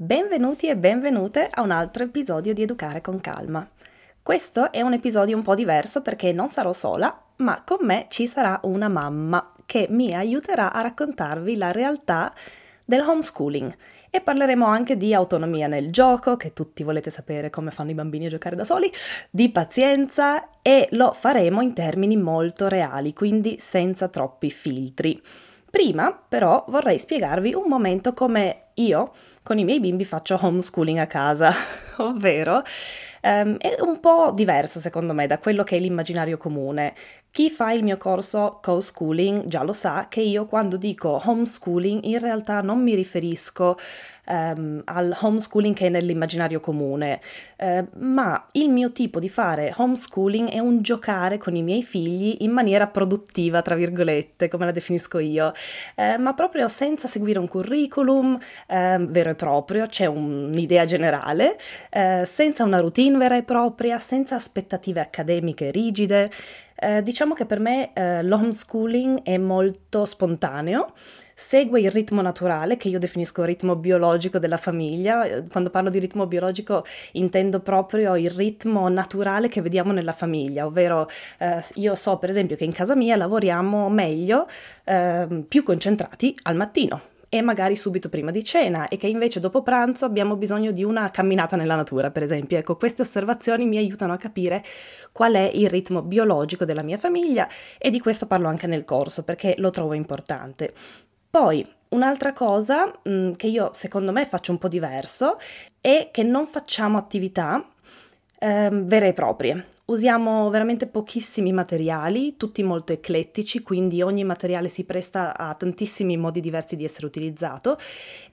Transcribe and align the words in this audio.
Benvenuti 0.00 0.68
e 0.68 0.76
benvenute 0.76 1.48
a 1.50 1.60
un 1.60 1.72
altro 1.72 2.04
episodio 2.04 2.54
di 2.54 2.62
Educare 2.62 3.00
con 3.00 3.20
Calma. 3.20 3.68
Questo 4.22 4.70
è 4.70 4.80
un 4.80 4.92
episodio 4.92 5.36
un 5.36 5.42
po' 5.42 5.56
diverso 5.56 6.02
perché 6.02 6.30
non 6.30 6.48
sarò 6.50 6.72
sola, 6.72 7.20
ma 7.38 7.64
con 7.64 7.78
me 7.80 8.06
ci 8.08 8.28
sarà 8.28 8.60
una 8.62 8.86
mamma 8.86 9.54
che 9.66 9.88
mi 9.90 10.14
aiuterà 10.14 10.72
a 10.72 10.82
raccontarvi 10.82 11.56
la 11.56 11.72
realtà 11.72 12.32
del 12.84 13.00
homeschooling 13.00 13.74
e 14.08 14.20
parleremo 14.20 14.64
anche 14.64 14.96
di 14.96 15.12
autonomia 15.12 15.66
nel 15.66 15.90
gioco, 15.90 16.36
che 16.36 16.52
tutti 16.52 16.84
volete 16.84 17.10
sapere 17.10 17.50
come 17.50 17.72
fanno 17.72 17.90
i 17.90 17.94
bambini 17.94 18.26
a 18.26 18.30
giocare 18.30 18.54
da 18.54 18.62
soli, 18.62 18.88
di 19.30 19.50
pazienza 19.50 20.62
e 20.62 20.86
lo 20.92 21.10
faremo 21.10 21.60
in 21.60 21.74
termini 21.74 22.16
molto 22.16 22.68
reali, 22.68 23.12
quindi 23.12 23.56
senza 23.58 24.06
troppi 24.06 24.48
filtri. 24.48 25.20
Prima 25.70 26.12
però 26.12 26.64
vorrei 26.68 26.98
spiegarvi 26.98 27.54
un 27.54 27.68
momento 27.68 28.14
come 28.14 28.68
io 28.74 29.12
con 29.42 29.58
i 29.58 29.64
miei 29.64 29.80
bimbi 29.80 30.04
faccio 30.04 30.38
homeschooling 30.40 30.98
a 30.98 31.06
casa, 31.06 31.52
ovvero 31.98 32.62
um, 33.22 33.56
è 33.56 33.76
un 33.80 34.00
po' 34.00 34.30
diverso 34.34 34.78
secondo 34.78 35.12
me 35.14 35.26
da 35.26 35.38
quello 35.38 35.64
che 35.64 35.76
è 35.76 35.80
l'immaginario 35.80 36.36
comune. 36.36 36.94
Chi 37.30 37.50
fa 37.50 37.72
il 37.72 37.84
mio 37.84 37.96
corso 37.98 38.58
co-schooling 38.60 39.44
già 39.46 39.62
lo 39.62 39.72
sa 39.72 40.06
che 40.08 40.20
io 40.20 40.44
quando 40.44 40.76
dico 40.76 41.20
homeschooling 41.24 42.02
in 42.04 42.18
realtà 42.18 42.62
non 42.62 42.82
mi 42.82 42.94
riferisco 42.94 43.76
um, 44.26 44.80
al 44.84 45.16
homeschooling 45.20 45.74
che 45.74 45.86
è 45.86 45.88
nell'immaginario 45.88 46.58
comune, 46.58 47.20
uh, 47.58 47.86
ma 47.98 48.48
il 48.52 48.70
mio 48.70 48.90
tipo 48.92 49.20
di 49.20 49.28
fare 49.28 49.72
homeschooling 49.76 50.48
è 50.48 50.58
un 50.58 50.80
giocare 50.82 51.38
con 51.38 51.54
i 51.54 51.62
miei 51.62 51.82
figli 51.82 52.38
in 52.40 52.50
maniera 52.50 52.88
produttiva, 52.88 53.62
tra 53.62 53.76
virgolette, 53.76 54.48
come 54.48 54.64
la 54.64 54.72
definisco 54.72 55.18
io, 55.18 55.52
uh, 55.96 56.20
ma 56.20 56.34
proprio 56.34 56.66
senza 56.66 57.06
seguire 57.06 57.38
un 57.38 57.46
curriculum 57.46 58.34
uh, 58.34 59.06
vero 59.06 59.30
e 59.30 59.34
proprio, 59.34 59.86
c'è 59.86 60.06
un'idea 60.06 60.86
generale, 60.86 61.56
senza 62.24 62.64
una 62.64 62.80
routine 62.80 63.16
vera 63.16 63.36
e 63.36 63.42
propria, 63.42 63.98
senza 63.98 64.34
aspettative 64.34 65.00
accademiche 65.00 65.70
rigide. 65.70 66.30
Diciamo 67.02 67.34
che 67.34 67.44
per 67.44 67.58
me 67.58 67.90
l'homeschooling 68.22 69.22
è 69.22 69.36
molto 69.36 70.04
spontaneo 70.04 70.92
segue 71.38 71.80
il 71.80 71.92
ritmo 71.92 72.20
naturale, 72.20 72.76
che 72.76 72.88
io 72.88 72.98
definisco 72.98 73.44
ritmo 73.44 73.76
biologico 73.76 74.40
della 74.40 74.56
famiglia. 74.56 75.44
Quando 75.48 75.70
parlo 75.70 75.88
di 75.88 76.00
ritmo 76.00 76.26
biologico 76.26 76.84
intendo 77.12 77.60
proprio 77.60 78.16
il 78.16 78.30
ritmo 78.30 78.88
naturale 78.88 79.46
che 79.46 79.62
vediamo 79.62 79.92
nella 79.92 80.12
famiglia, 80.12 80.66
ovvero 80.66 81.08
eh, 81.38 81.62
io 81.74 81.94
so 81.94 82.18
per 82.18 82.30
esempio 82.30 82.56
che 82.56 82.64
in 82.64 82.72
casa 82.72 82.96
mia 82.96 83.14
lavoriamo 83.14 83.88
meglio, 83.88 84.48
eh, 84.82 85.44
più 85.46 85.62
concentrati 85.62 86.36
al 86.42 86.56
mattino 86.56 87.00
e 87.28 87.42
magari 87.42 87.76
subito 87.76 88.08
prima 88.08 88.30
di 88.30 88.42
cena 88.42 88.88
e 88.88 88.96
che 88.96 89.06
invece 89.06 89.40
dopo 89.40 89.62
pranzo 89.62 90.04
abbiamo 90.04 90.36
bisogno 90.36 90.70
di 90.70 90.82
una 90.82 91.10
camminata 91.10 91.56
nella 91.56 91.76
natura, 91.76 92.10
per 92.10 92.22
esempio. 92.22 92.58
Ecco, 92.58 92.76
queste 92.76 93.02
osservazioni 93.02 93.66
mi 93.66 93.76
aiutano 93.76 94.12
a 94.12 94.16
capire 94.16 94.64
qual 95.12 95.34
è 95.34 95.50
il 95.52 95.68
ritmo 95.68 96.02
biologico 96.02 96.64
della 96.64 96.82
mia 96.82 96.96
famiglia 96.96 97.48
e 97.78 97.90
di 97.90 98.00
questo 98.00 98.26
parlo 98.26 98.48
anche 98.48 98.66
nel 98.66 98.84
corso 98.84 99.24
perché 99.24 99.54
lo 99.58 99.70
trovo 99.70 99.94
importante. 99.94 100.72
Poi, 101.30 101.66
un'altra 101.90 102.32
cosa 102.32 102.90
mh, 103.02 103.32
che 103.32 103.46
io 103.46 103.70
secondo 103.72 104.12
me 104.12 104.24
faccio 104.24 104.52
un 104.52 104.58
po' 104.58 104.68
diverso 104.68 105.38
è 105.80 106.08
che 106.10 106.22
non 106.22 106.46
facciamo 106.46 106.96
attività 106.96 107.66
eh, 108.38 108.68
vere 108.70 109.08
e 109.08 109.12
proprie. 109.12 109.66
Usiamo 109.86 110.50
veramente 110.50 110.86
pochissimi 110.86 111.52
materiali, 111.52 112.36
tutti 112.36 112.62
molto 112.62 112.92
eclettici, 112.92 113.62
quindi 113.62 114.02
ogni 114.02 114.22
materiale 114.22 114.68
si 114.68 114.84
presta 114.84 115.36
a 115.36 115.54
tantissimi 115.54 116.16
modi 116.16 116.40
diversi 116.40 116.76
di 116.76 116.84
essere 116.84 117.06
utilizzato 117.06 117.78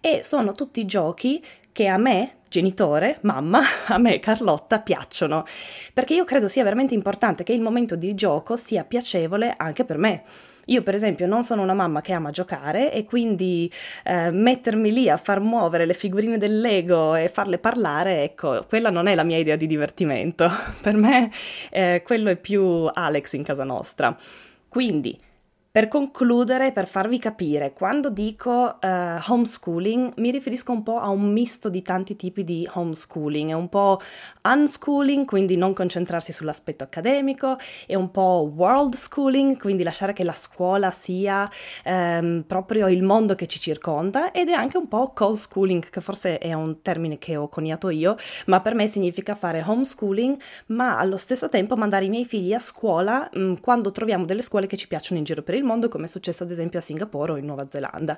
e 0.02 0.22
sono 0.24 0.52
tutti 0.52 0.86
giochi 0.86 1.42
che 1.72 1.88
a 1.88 1.98
me, 1.98 2.36
genitore, 2.50 3.20
mamma, 3.22 3.62
a 3.88 3.98
me 3.98 4.20
Carlotta 4.20 4.82
piacciono, 4.82 5.46
perché 5.94 6.14
io 6.14 6.24
credo 6.26 6.48
sia 6.48 6.64
veramente 6.64 6.94
importante 6.94 7.44
che 7.44 7.54
il 7.54 7.62
momento 7.62 7.96
di 7.96 8.14
gioco 8.16 8.56
sia 8.58 8.84
piacevole 8.84 9.54
anche 9.58 9.86
per 9.86 9.98
me. 9.98 10.24
Io 10.66 10.82
per 10.82 10.96
esempio 10.96 11.28
non 11.28 11.44
sono 11.44 11.62
una 11.62 11.74
mamma 11.74 12.02
che 12.02 12.14
ama 12.14 12.32
giocare 12.32 12.92
e 12.92 13.04
quindi 13.04 13.72
eh, 14.04 14.32
mettermi 14.32 14.92
lì 14.92 15.10
a 15.10 15.18
far 15.18 15.40
muovere 15.40 15.86
le 15.86 15.94
figurine 15.94 16.38
del 16.38 16.60
Lego 16.60 17.16
e 17.16 17.28
farle 17.30 17.58
parlare, 17.58 18.24
ecco, 18.24 18.66
quella 18.68 18.90
non 18.90 19.08
è 19.08 19.16
la 19.16 19.24
mia 19.24 19.38
idea 19.38 19.56
di 19.56 19.68
divertimento. 19.68 20.50
per 20.82 20.96
me 20.96 21.30
eh, 21.72 22.02
quello 22.06 22.30
è 22.30 22.36
più 22.36 22.90
Alex 22.92 23.34
in 23.34 23.44
casa 23.44 23.64
nostra. 23.64 24.16
Quindi 24.68 25.18
per 25.76 25.90
concludere, 25.90 26.72
per 26.72 26.88
farvi 26.88 27.20
capire, 27.20 27.74
quando 27.74 28.10
dico 28.10 28.78
uh, 28.82 28.88
homeschooling 29.28 30.14
mi 30.20 30.32
riferisco 30.32 30.72
un 30.72 30.84
po' 30.84 31.00
a 31.00 31.10
un 31.10 31.34
misto 31.34 31.68
di 31.68 31.82
tanti 31.82 32.16
tipi 32.16 32.46
di 32.46 32.66
homeschooling, 32.72 33.50
è 33.50 33.54
un 33.54 33.68
po' 33.68 34.00
unschooling, 34.42 35.26
quindi 35.26 35.58
non 35.58 35.74
concentrarsi 35.74 36.32
sull'aspetto 36.32 36.86
accademico, 36.86 37.58
è 37.86 37.96
un 37.96 38.10
po' 38.10 38.50
world 38.56 38.96
schooling, 38.96 39.60
quindi 39.60 39.84
lasciare 39.84 40.14
che 40.14 40.24
la 40.24 40.32
scuola 40.32 40.92
sia 40.92 41.46
um, 41.84 42.46
proprio 42.48 42.88
il 42.88 43.04
mondo 43.04 43.36
che 43.36 43.46
ci 43.46 43.60
circonda, 43.60 44.32
ed 44.32 44.48
è 44.48 44.54
anche 44.54 44.78
un 44.78 44.88
po' 44.88 45.12
co-schooling, 45.14 45.90
che 45.90 46.00
forse 46.00 46.38
è 46.38 46.54
un 46.54 46.82
termine 46.84 47.18
che 47.18 47.36
ho 47.36 47.50
coniato 47.50 47.90
io, 47.90 48.16
ma 48.46 48.62
per 48.62 48.76
me 48.76 48.88
significa 48.88 49.36
fare 49.36 49.62
homeschooling, 49.68 50.38
ma 50.68 50.98
allo 50.98 51.18
stesso 51.18 51.50
tempo 51.50 51.76
mandare 51.76 52.06
i 52.06 52.10
miei 52.10 52.24
figli 52.24 52.54
a 52.54 52.60
scuola 52.60 53.30
um, 53.34 53.60
quando 53.60 53.92
troviamo 53.92 54.24
delle 54.24 54.42
scuole 54.42 54.68
che 54.68 54.78
ci 54.78 54.88
piacciono 54.88 55.20
in 55.20 55.26
giro 55.26 55.42
per 55.42 55.56
il 55.56 55.64
mondo, 55.66 55.88
come 55.90 56.06
è 56.06 56.08
successo 56.08 56.44
ad 56.44 56.52
esempio 56.52 56.80
a 56.80 56.82
Singapore 56.82 57.34
o 57.34 57.38
in 57.38 57.46
Nuova 57.46 57.68
Zelanda. 57.70 58.18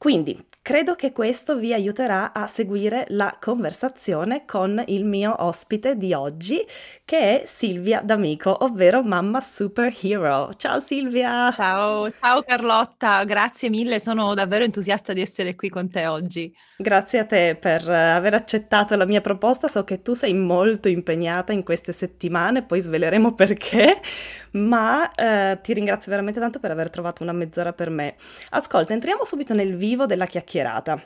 Quindi 0.00 0.34
credo 0.62 0.94
che 0.94 1.12
questo 1.12 1.56
vi 1.56 1.74
aiuterà 1.74 2.32
a 2.32 2.46
seguire 2.46 3.04
la 3.08 3.36
conversazione 3.38 4.46
con 4.46 4.82
il 4.86 5.04
mio 5.04 5.34
ospite 5.44 5.94
di 5.94 6.14
oggi, 6.14 6.64
che 7.04 7.42
è 7.42 7.44
Silvia 7.44 8.00
D'Amico, 8.00 8.64
ovvero 8.64 9.02
Mamma 9.02 9.42
Superhero. 9.42 10.54
Ciao 10.56 10.80
Silvia! 10.80 11.50
Ciao, 11.50 12.08
ciao 12.08 12.42
Carlotta, 12.42 13.24
grazie 13.24 13.68
mille, 13.68 14.00
sono 14.00 14.32
davvero 14.32 14.64
entusiasta 14.64 15.12
di 15.12 15.20
essere 15.20 15.54
qui 15.54 15.68
con 15.68 15.90
te 15.90 16.06
oggi. 16.06 16.50
Grazie 16.78 17.18
a 17.18 17.26
te 17.26 17.58
per 17.60 17.86
aver 17.86 18.32
accettato 18.32 18.96
la 18.96 19.04
mia 19.04 19.20
proposta, 19.20 19.68
so 19.68 19.84
che 19.84 20.00
tu 20.00 20.14
sei 20.14 20.32
molto 20.32 20.88
impegnata 20.88 21.52
in 21.52 21.62
queste 21.62 21.92
settimane, 21.92 22.62
poi 22.62 22.80
sveleremo 22.80 23.34
perché, 23.36 24.00
ma 24.52 25.12
eh, 25.12 25.58
ti 25.60 25.74
ringrazio 25.74 26.10
veramente 26.10 26.40
tanto 26.40 26.58
per 26.58 26.70
aver 26.70 26.88
trovato 26.88 27.22
una 27.22 27.32
mezz'ora 27.32 27.74
per 27.74 27.90
me. 27.90 28.14
Ascolta, 28.50 28.94
entriamo 28.94 29.24
subito 29.24 29.52
nel 29.52 29.76
video 29.76 29.88
vivo 29.90 30.06
della 30.06 30.26
chiacchierata. 30.26 31.02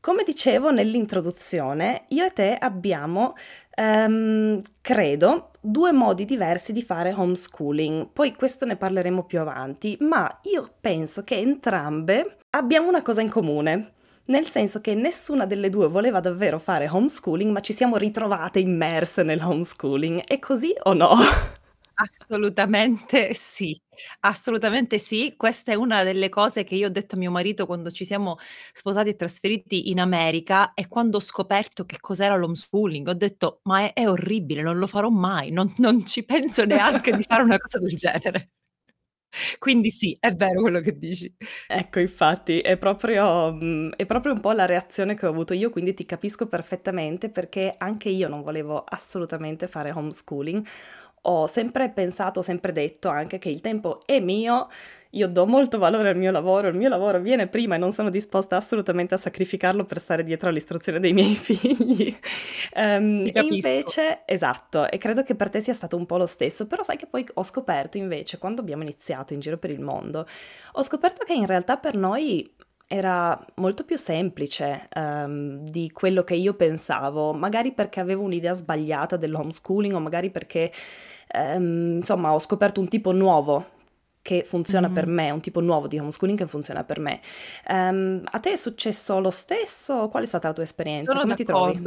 Come 0.00 0.24
dicevo 0.24 0.70
nell'introduzione, 0.72 2.04
io 2.08 2.24
e 2.24 2.30
te 2.30 2.56
abbiamo, 2.58 3.34
um, 3.76 4.60
credo, 4.80 5.50
due 5.60 5.92
modi 5.92 6.24
diversi 6.24 6.72
di 6.72 6.82
fare 6.82 7.12
homeschooling, 7.14 8.08
poi 8.10 8.34
questo 8.34 8.64
ne 8.64 8.76
parleremo 8.76 9.24
più 9.24 9.38
avanti, 9.38 9.96
ma 10.00 10.40
io 10.44 10.68
penso 10.80 11.22
che 11.22 11.36
entrambe 11.36 12.38
abbiamo 12.50 12.88
una 12.88 13.02
cosa 13.02 13.20
in 13.20 13.28
comune, 13.28 13.92
nel 14.24 14.46
senso 14.46 14.80
che 14.80 14.94
nessuna 14.94 15.44
delle 15.44 15.68
due 15.68 15.88
voleva 15.88 16.18
davvero 16.18 16.58
fare 16.58 16.88
homeschooling, 16.90 17.52
ma 17.52 17.60
ci 17.60 17.74
siamo 17.74 17.96
ritrovate 17.98 18.60
immerse 18.60 19.22
nel 19.22 19.42
homeschooling. 19.42 20.24
È 20.24 20.38
così 20.38 20.74
o 20.84 20.94
no? 20.94 21.14
Assolutamente 21.98 23.34
sì, 23.34 23.78
assolutamente 24.20 24.98
sì. 24.98 25.34
Questa 25.36 25.72
è 25.72 25.74
una 25.74 26.02
delle 26.04 26.28
cose 26.30 26.64
che 26.64 26.74
io 26.74 26.86
ho 26.88 26.90
detto 26.90 27.16
a 27.16 27.18
mio 27.18 27.30
marito 27.30 27.66
quando 27.66 27.90
ci 27.90 28.04
siamo 28.04 28.36
sposati 28.72 29.10
e 29.10 29.16
trasferiti 29.16 29.90
in 29.90 30.00
America 30.00 30.72
e 30.74 30.88
quando 30.88 31.18
ho 31.18 31.20
scoperto 31.20 31.84
che 31.84 31.98
cos'era 32.00 32.36
l'homeschooling. 32.36 33.06
Ho 33.08 33.14
detto: 33.14 33.60
"Ma 33.64 33.80
è 33.80 33.92
è 33.92 34.08
orribile, 34.08 34.62
non 34.62 34.78
lo 34.78 34.86
farò 34.86 35.10
mai, 35.10 35.50
non 35.50 35.72
non 35.78 36.04
ci 36.06 36.24
penso 36.24 36.64
neanche 36.64 37.12
di 37.12 37.22
fare 37.24 37.42
una 37.42 37.58
cosa 37.58 37.78
del 37.78 37.94
genere." 37.94 38.48
Quindi 39.58 39.90
sì, 39.90 40.16
è 40.20 40.32
vero 40.34 40.60
quello 40.62 40.80
che 40.80 40.98
dici. 40.98 41.32
Ecco, 41.68 42.00
infatti, 42.00 42.60
è 42.60 42.76
proprio, 42.78 43.52
mhmm, 43.52 43.92
è 43.96 44.06
proprio 44.06 44.32
un 44.32 44.40
po' 44.40 44.52
la 44.52 44.66
reazione 44.66 45.14
che 45.14 45.26
ho 45.26 45.30
avuto 45.30 45.54
io, 45.54 45.70
quindi 45.70 45.94
ti 45.94 46.04
capisco 46.06 46.46
perfettamente 46.48 47.30
perché 47.30 47.74
anche 47.78 48.08
io 48.10 48.28
non 48.28 48.42
volevo 48.42 48.82
assolutamente 48.84 49.68
fare 49.68 49.92
homeschooling 49.92 50.66
ho 51.22 51.46
sempre 51.46 51.90
pensato, 51.90 52.42
sempre 52.42 52.72
detto 52.72 53.08
anche 53.08 53.38
che 53.38 53.48
il 53.48 53.60
tempo 53.60 54.00
è 54.04 54.20
mio, 54.20 54.68
io 55.14 55.28
do 55.28 55.46
molto 55.46 55.78
valore 55.78 56.08
al 56.08 56.16
mio 56.16 56.30
lavoro, 56.30 56.68
il 56.68 56.76
mio 56.76 56.88
lavoro 56.88 57.20
viene 57.20 57.46
prima 57.46 57.74
e 57.74 57.78
non 57.78 57.92
sono 57.92 58.08
disposta 58.08 58.56
assolutamente 58.56 59.14
a 59.14 59.18
sacrificarlo 59.18 59.84
per 59.84 59.98
stare 59.98 60.24
dietro 60.24 60.48
all'istruzione 60.48 61.00
dei 61.00 61.12
miei 61.12 61.34
figli. 61.36 62.16
um, 62.76 63.30
invece, 63.34 64.22
esatto, 64.24 64.88
e 64.88 64.96
credo 64.98 65.22
che 65.22 65.34
per 65.34 65.50
te 65.50 65.60
sia 65.60 65.74
stato 65.74 65.96
un 65.96 66.06
po' 66.06 66.16
lo 66.16 66.26
stesso, 66.26 66.66
però 66.66 66.82
sai 66.82 66.96
che 66.96 67.06
poi 67.06 67.26
ho 67.34 67.42
scoperto 67.42 67.98
invece, 67.98 68.38
quando 68.38 68.62
abbiamo 68.62 68.82
iniziato 68.82 69.34
in 69.34 69.40
giro 69.40 69.58
per 69.58 69.70
il 69.70 69.80
mondo, 69.80 70.26
ho 70.72 70.82
scoperto 70.82 71.24
che 71.24 71.34
in 71.34 71.46
realtà 71.46 71.76
per 71.76 71.94
noi 71.94 72.50
era 72.92 73.42
molto 73.54 73.84
più 73.84 73.96
semplice 73.96 74.86
um, 74.94 75.64
di 75.64 75.90
quello 75.90 76.22
che 76.24 76.34
io 76.34 76.52
pensavo, 76.52 77.32
magari 77.32 77.72
perché 77.72 78.00
avevo 78.00 78.22
un'idea 78.22 78.52
sbagliata 78.52 79.16
dell'homeschooling 79.16 79.94
o 79.94 79.98
magari 79.98 80.30
perché 80.30 80.70
um, 81.34 81.96
insomma 81.96 82.34
ho 82.34 82.38
scoperto 82.38 82.80
un 82.80 82.88
tipo 82.88 83.12
nuovo 83.12 83.80
che 84.20 84.44
funziona 84.44 84.88
Mm. 84.88 84.94
per 84.94 85.06
me, 85.06 85.30
un 85.30 85.40
tipo 85.40 85.60
nuovo 85.60 85.88
di 85.88 85.98
homeschooling 85.98 86.38
che 86.38 86.46
funziona 86.46 86.84
per 86.84 87.00
me. 87.00 87.20
Ehm, 87.66 88.22
a 88.24 88.38
te 88.38 88.52
è 88.52 88.56
successo 88.56 89.18
lo 89.20 89.30
stesso? 89.30 90.08
Qual 90.08 90.22
è 90.22 90.26
stata 90.26 90.48
la 90.48 90.54
tua 90.54 90.62
esperienza? 90.62 91.10
Sono 91.10 91.22
Come 91.22 91.34
ti 91.34 91.44
trovi? 91.44 91.82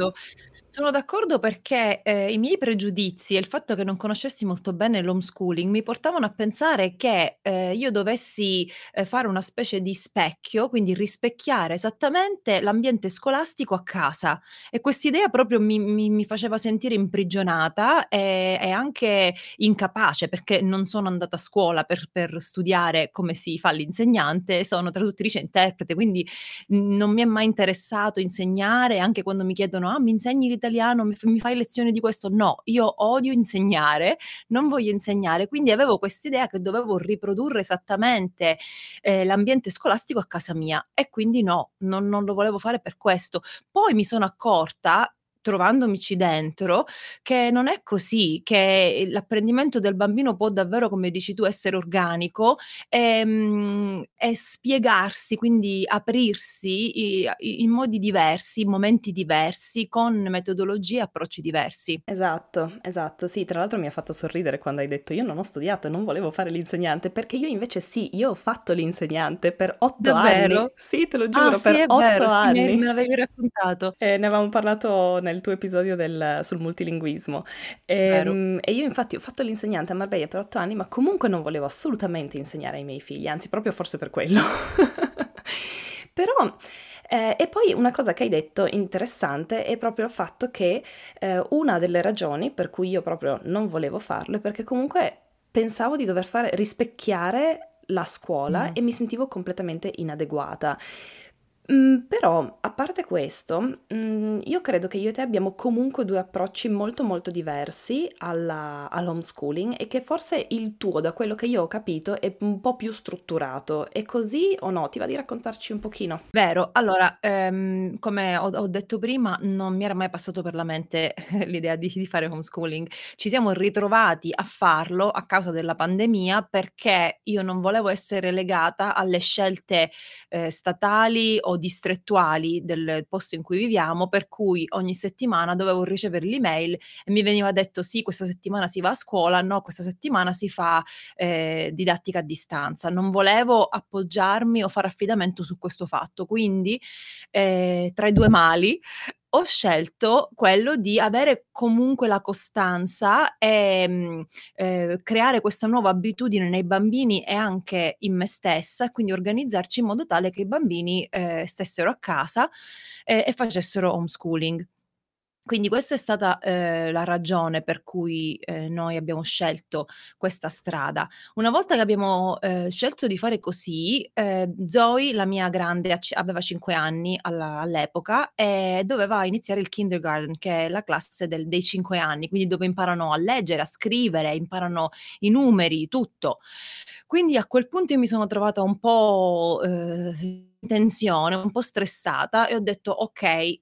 Sono 0.76 0.90
d'accordo 0.90 1.38
perché, 1.38 2.02
ehm, 2.02 2.28
i 2.28 2.36
miei 2.36 2.58
pregiudizi 2.58 3.34
e 3.34 3.38
il 3.38 3.46
fatto 3.46 3.74
che 3.74 3.82
non 3.82 3.96
conoscessi 3.96 4.44
molto 4.44 4.74
bene 4.74 5.00
l'homeschooling 5.00 5.70
mi 5.70 5.82
portavano 5.82 6.26
a 6.26 6.30
pensare 6.30 6.96
che, 6.96 7.38
ehm, 7.40 7.72
io 7.74 7.90
dovessi, 7.90 8.70
ehm, 8.92 9.06
fare 9.06 9.26
una 9.26 9.40
specie 9.40 9.80
di 9.80 9.94
specchio, 9.94 10.68
quindi 10.68 10.92
rispecchiare 10.92 11.72
esattamente 11.72 12.60
l'ambiente 12.60 13.08
scolastico 13.08 13.72
a 13.74 13.82
casa. 13.82 14.38
E 14.70 14.82
quest'idea 14.82 15.28
proprio 15.30 15.60
mi 15.60 15.78
mi 15.78 16.10
mi 16.10 16.26
faceva 16.26 16.58
sentire 16.58 16.94
imprigionata, 16.94 18.08
e 18.08 18.58
e 18.60 18.70
anche 18.70 19.34
incapace, 19.56 20.28
perché 20.28 20.60
non 20.60 20.84
sono 20.84 21.08
andata 21.08 21.36
a 21.36 21.38
scuola 21.38 21.84
per 21.84 22.04
per 22.12 22.36
studiare 22.42 23.08
come 23.10 23.32
si 23.32 23.56
fa 23.58 23.70
l'insegnante, 23.70 24.62
sono 24.62 24.90
traduttrice 24.90 25.38
e 25.38 25.42
interprete, 25.42 25.94
quindi 25.94 26.26
non 26.68 27.12
mi 27.14 27.22
è 27.22 27.24
mai 27.24 27.46
interessato 27.46 28.20
insegnare, 28.20 28.98
anche 28.98 29.22
quando 29.22 29.42
mi 29.42 29.54
chiedono: 29.54 29.88
"Ah, 29.88 29.98
mi 30.00 30.10
insegni 30.10 30.48
l'italiano, 30.48 30.64
mi 31.04 31.14
f 31.14 31.24
mi 31.24 31.40
fai 31.40 31.56
lezioni 31.56 31.90
di 31.92 32.00
questo?" 32.00 32.28
No, 32.30 32.60
io 32.64 32.92
odio 33.04 33.32
insegnare, 33.32 34.18
non 34.48 34.68
voglio 34.68 34.90
insegnare, 34.92 35.48
quindi 35.48 35.70
avevo 35.70 35.98
quest'idea 35.98 36.46
che 36.46 36.60
dovevo 36.60 36.98
riprodurre 36.98 37.60
esattamente, 37.60 38.58
ehm, 39.02 39.26
l'ambiente 39.26 39.70
scolastico 39.70 40.18
a 40.20 40.26
casa 40.26 40.54
mia 40.54 40.86
e 40.94 41.08
quindi 41.10 41.42
no, 41.42 41.72
non 41.78 42.08
non 42.08 42.24
lo 42.24 42.34
volevo 42.34 42.58
fare 42.58 42.80
per 42.80 42.96
questo. 42.96 43.42
Poi 43.70 43.94
mi 43.94 44.04
sono 44.04 44.24
accorta, 44.24 45.10
trovandomici 45.46 46.16
dentro, 46.16 46.84
che 47.22 47.50
non 47.52 47.68
è 47.68 47.80
così, 47.84 48.40
che 48.42 49.06
l'apprendimento 49.10 49.78
del 49.78 49.94
bambino 49.94 50.34
può 50.36 50.50
davvero, 50.50 50.88
come 50.88 51.10
dici 51.10 51.34
tu, 51.34 51.44
essere 51.44 51.76
organico, 51.76 52.56
ehm, 52.88 54.04
e 54.16 54.34
spiegarsi, 54.36 55.36
quindi 55.36 55.84
aprirsi 55.86 57.24
in 57.62 57.70
modi 57.70 57.98
diversi, 58.00 58.62
in 58.62 58.70
momenti 58.70 59.12
diversi, 59.12 59.86
con 59.88 60.20
metodologie 60.28 60.98
e 60.98 61.00
approcci 61.02 61.40
diversi. 61.40 62.02
Esatto, 62.08 62.78
esatto. 62.82 63.26
Sì, 63.26 63.44
tra 63.44 63.58
l'altro 63.58 63.80
mi 63.80 63.86
ha 63.88 63.90
fatto 63.90 64.12
sorridere 64.12 64.58
quando 64.58 64.80
hai 64.80 64.86
detto: 64.86 65.12
"Io 65.12 65.24
non 65.24 65.38
ho 65.38 65.42
studiato 65.42 65.88
e 65.88 65.90
non 65.90 66.04
volevo 66.04 66.30
fare 66.30 66.50
l'insegnante", 66.50 67.10
perché 67.10 67.34
io 67.36 67.48
invece 67.48 67.80
sì, 67.80 68.14
io 68.16 68.30
ho 68.30 68.34
fatto 68.34 68.72
l'insegnante 68.72 69.50
per 69.50 69.74
8 69.80 70.12
anni. 70.12 70.64
Davvero? 70.64 70.72
Sì, 70.76 71.08
te 71.08 71.16
lo 71.16 71.28
Ah 71.30 71.52
giuro, 71.52 71.58
sì, 71.58 71.74
per 71.74 71.78
è 71.78 71.86
8 71.86 72.22
vero, 72.26 72.28
sì, 72.28 72.48
me 72.48 72.68
anni. 72.68 72.76
me 72.76 72.86
l'avevi 72.86 73.14
raccontato. 73.14 73.96
E 74.00 74.18
ne 74.18 74.26
avevamo 74.26 74.50
parlato 74.50 75.20
nel 75.22 75.35
tuo 75.40 75.52
episodio 75.52 75.96
del 75.96 76.40
sul 76.42 76.60
multilinguismo. 76.60 77.44
Vero. 77.84 78.32
Ehm, 78.32 78.58
e 78.62 78.72
io 78.72 78.84
infatti 78.84 79.16
ho 79.16 79.20
fatto 79.20 79.42
l'insegnante 79.42 79.92
a 79.92 79.94
Marbella 79.94 80.26
per 80.26 80.40
8 80.40 80.58
anni, 80.58 80.74
ma 80.74 80.86
comunque 80.86 81.28
non 81.28 81.42
volevo 81.42 81.64
assolutamente 81.64 82.36
insegnare 82.36 82.78
ai 82.78 82.84
miei 82.84 83.00
figli, 83.00 83.26
anzi 83.26 83.48
proprio 83.48 83.72
forse 83.72 83.98
per 83.98 84.10
quello. 84.10 84.40
Però 86.12 86.56
eh, 87.08 87.36
e 87.38 87.46
poi 87.46 87.72
una 87.72 87.90
cosa 87.90 88.12
che 88.12 88.24
hai 88.24 88.28
detto 88.28 88.66
interessante 88.66 89.64
è 89.64 89.76
proprio 89.76 90.06
il 90.06 90.10
fatto 90.10 90.50
che 90.50 90.82
eh, 91.18 91.42
una 91.50 91.78
delle 91.78 92.02
ragioni 92.02 92.50
per 92.50 92.70
cui 92.70 92.88
io 92.88 93.02
proprio 93.02 93.38
non 93.44 93.68
volevo 93.68 93.98
farlo 93.98 94.36
è 94.36 94.40
perché 94.40 94.64
comunque 94.64 95.18
pensavo 95.50 95.96
di 95.96 96.04
dover 96.04 96.24
fare 96.24 96.50
rispecchiare 96.54 97.76
la 97.90 98.04
scuola 98.04 98.64
Mh. 98.64 98.70
e 98.74 98.80
mi 98.80 98.92
sentivo 98.92 99.28
completamente 99.28 99.90
inadeguata. 99.96 100.76
Mm, 101.72 102.06
però, 102.06 102.58
a 102.60 102.70
parte 102.72 103.04
questo, 103.04 103.80
mm, 103.92 104.38
io 104.44 104.60
credo 104.60 104.86
che 104.86 104.98
io 104.98 105.08
e 105.08 105.12
te 105.12 105.20
abbiamo 105.20 105.54
comunque 105.56 106.04
due 106.04 106.18
approcci 106.20 106.68
molto 106.68 107.02
molto 107.02 107.30
diversi 107.32 108.08
alla- 108.18 108.88
all'homeschooling 108.88 109.74
e 109.76 109.88
che 109.88 110.00
forse 110.00 110.46
il 110.50 110.76
tuo, 110.76 111.00
da 111.00 111.12
quello 111.12 111.34
che 111.34 111.46
io 111.46 111.62
ho 111.62 111.66
capito, 111.66 112.20
è 112.20 112.36
un 112.40 112.60
po' 112.60 112.76
più 112.76 112.92
strutturato. 112.92 113.90
È 113.90 114.04
così 114.04 114.54
o 114.60 114.70
no? 114.70 114.88
Ti 114.88 115.00
va 115.00 115.06
di 115.06 115.16
raccontarci 115.16 115.72
un 115.72 115.80
pochino? 115.80 116.22
Vero. 116.30 116.70
Allora, 116.72 117.18
ehm, 117.20 117.98
come 117.98 118.36
ho 118.36 118.44
ho 118.56 118.68
detto 118.68 118.98
prima, 119.00 119.36
non 119.42 119.74
mi 119.74 119.84
era 119.84 119.94
mai 119.94 120.08
passato 120.08 120.42
per 120.42 120.54
la 120.54 120.62
mente 120.64 121.14
l'idea 121.46 121.74
di 121.76 121.90
di 121.96 122.06
fare 122.06 122.26
homeschooling. 122.26 122.86
Ci 123.16 123.28
siamo 123.28 123.50
ritrovati 123.52 124.30
a 124.34 124.44
farlo 124.44 125.08
a 125.10 125.24
causa 125.26 125.50
della 125.50 125.74
pandemia, 125.74 126.42
perché 126.48 127.20
io 127.24 127.42
non 127.42 127.60
volevo 127.60 127.88
essere 127.88 128.30
legata 128.30 128.94
alle 128.94 129.18
scelte, 129.18 129.90
ehm, 130.28 130.48
statali 130.48 131.38
o 131.40 131.55
distrettuali 131.56 132.62
del 132.64 133.06
posto 133.08 133.34
in 133.34 133.42
cui 133.42 133.58
viviamo, 133.58 134.08
per 134.08 134.28
cui 134.28 134.66
ogni 134.70 134.94
settimana 134.94 135.54
dovevo 135.54 135.84
ricevere 135.84 136.26
l'email 136.26 136.72
e 136.74 137.10
mi 137.12 137.22
veniva 137.22 137.52
detto: 137.52 137.82
"Sì, 137.82 138.02
questa 138.02 138.24
settimana 138.26 138.66
si 138.66 138.80
va 138.80 138.90
a 138.90 138.94
scuola, 138.94 139.40
no, 139.42 139.60
questa 139.62 139.82
settimana 139.82 140.32
si 140.32 140.48
fa, 140.48 140.82
ehm, 141.16 141.70
didattica 141.70 142.20
a 142.20 142.22
distanza." 142.22 142.88
Non 142.90 143.10
volevo 143.10 143.64
appoggiarmi 143.64 144.62
o 144.62 144.68
fare 144.68 144.88
affidamento 144.88 145.42
su 145.44 145.58
questo 145.58 145.86
fatto. 145.86 146.26
Quindi, 146.26 146.80
ehm, 147.30 147.92
tra 147.92 148.08
i 148.08 148.12
2 148.12 148.28
mali, 148.28 148.80
ho 149.38 149.44
scelto 149.44 150.30
quello 150.34 150.76
di 150.76 150.98
avere 151.00 151.46
comunque 151.52 152.08
la 152.08 152.20
costanza, 152.20 153.36
ehm, 153.38 154.26
ehm, 154.54 155.02
creare 155.02 155.40
questa 155.40 155.66
nuova 155.66 155.90
abitudine 155.90 156.48
nei 156.48 156.64
bambini 156.64 157.22
e 157.24 157.34
anche 157.34 157.96
in 158.00 158.14
me 158.16 158.26
stessa, 158.26 158.86
e 158.86 158.90
quindi 158.92 159.12
organizzarci 159.12 159.80
in 159.80 159.86
modo 159.86 160.06
tale 160.06 160.30
che 160.30 160.42
i 160.42 160.46
bambini, 160.46 161.06
ehm, 161.10 161.44
stessero 161.44 161.90
a 161.90 161.96
casa, 161.98 162.48
ehm, 163.04 163.22
e 163.26 163.32
facessero 163.32 163.92
homeschooling. 163.92 164.66
Quindi 165.46 165.68
questa 165.68 165.94
è 165.94 165.96
stata, 165.96 166.40
ehm, 166.40 166.90
la 166.90 167.04
ragione 167.04 167.62
per 167.62 167.84
cui, 167.84 168.36
ehm, 168.40 168.72
noi 168.72 168.96
abbiamo 168.96 169.22
scelto 169.22 169.86
questa 170.18 170.48
strada. 170.48 171.06
Una 171.34 171.50
volta 171.50 171.76
che 171.76 171.80
abbiamo, 171.82 172.40
ehm, 172.40 172.66
scelto 172.66 173.06
di 173.06 173.16
fare 173.16 173.38
così, 173.38 174.10
ehm, 174.12 174.66
Zoe, 174.66 175.12
la 175.12 175.24
mia 175.24 175.48
grande, 175.48 175.96
aveva 176.14 176.40
5 176.40 176.74
anni 176.74 177.16
alla 177.22 177.60
all'epoca 177.60 178.32
e 178.34 178.82
doveva 178.84 179.24
iniziare 179.24 179.60
il 179.60 179.68
kindergarten, 179.68 180.36
che 180.36 180.66
è 180.66 180.68
la 180.68 180.82
classe 180.82 181.28
del 181.28 181.46
dei 181.46 181.62
5 181.62 181.98
anni, 181.98 182.28
quindi 182.28 182.48
dove 182.48 182.66
imparano 182.66 183.12
a 183.12 183.16
leggere, 183.16 183.62
a 183.62 183.64
scrivere, 183.66 184.34
imparano 184.34 184.88
i 185.20 185.30
numeri, 185.30 185.86
tutto. 185.86 186.40
Quindi 187.06 187.36
a 187.36 187.46
quel 187.46 187.68
punto 187.68 187.92
io 187.92 188.00
mi 188.00 188.08
sono 188.08 188.26
trovata 188.26 188.62
un 188.62 188.78
po', 188.80 189.60
in 189.62 190.48
tensione, 190.66 191.36
un 191.36 191.52
po' 191.52 191.60
stressata 191.60 192.48
e 192.48 192.56
ho 192.56 192.60
detto: 192.60 193.02
"Okay, 193.04 193.60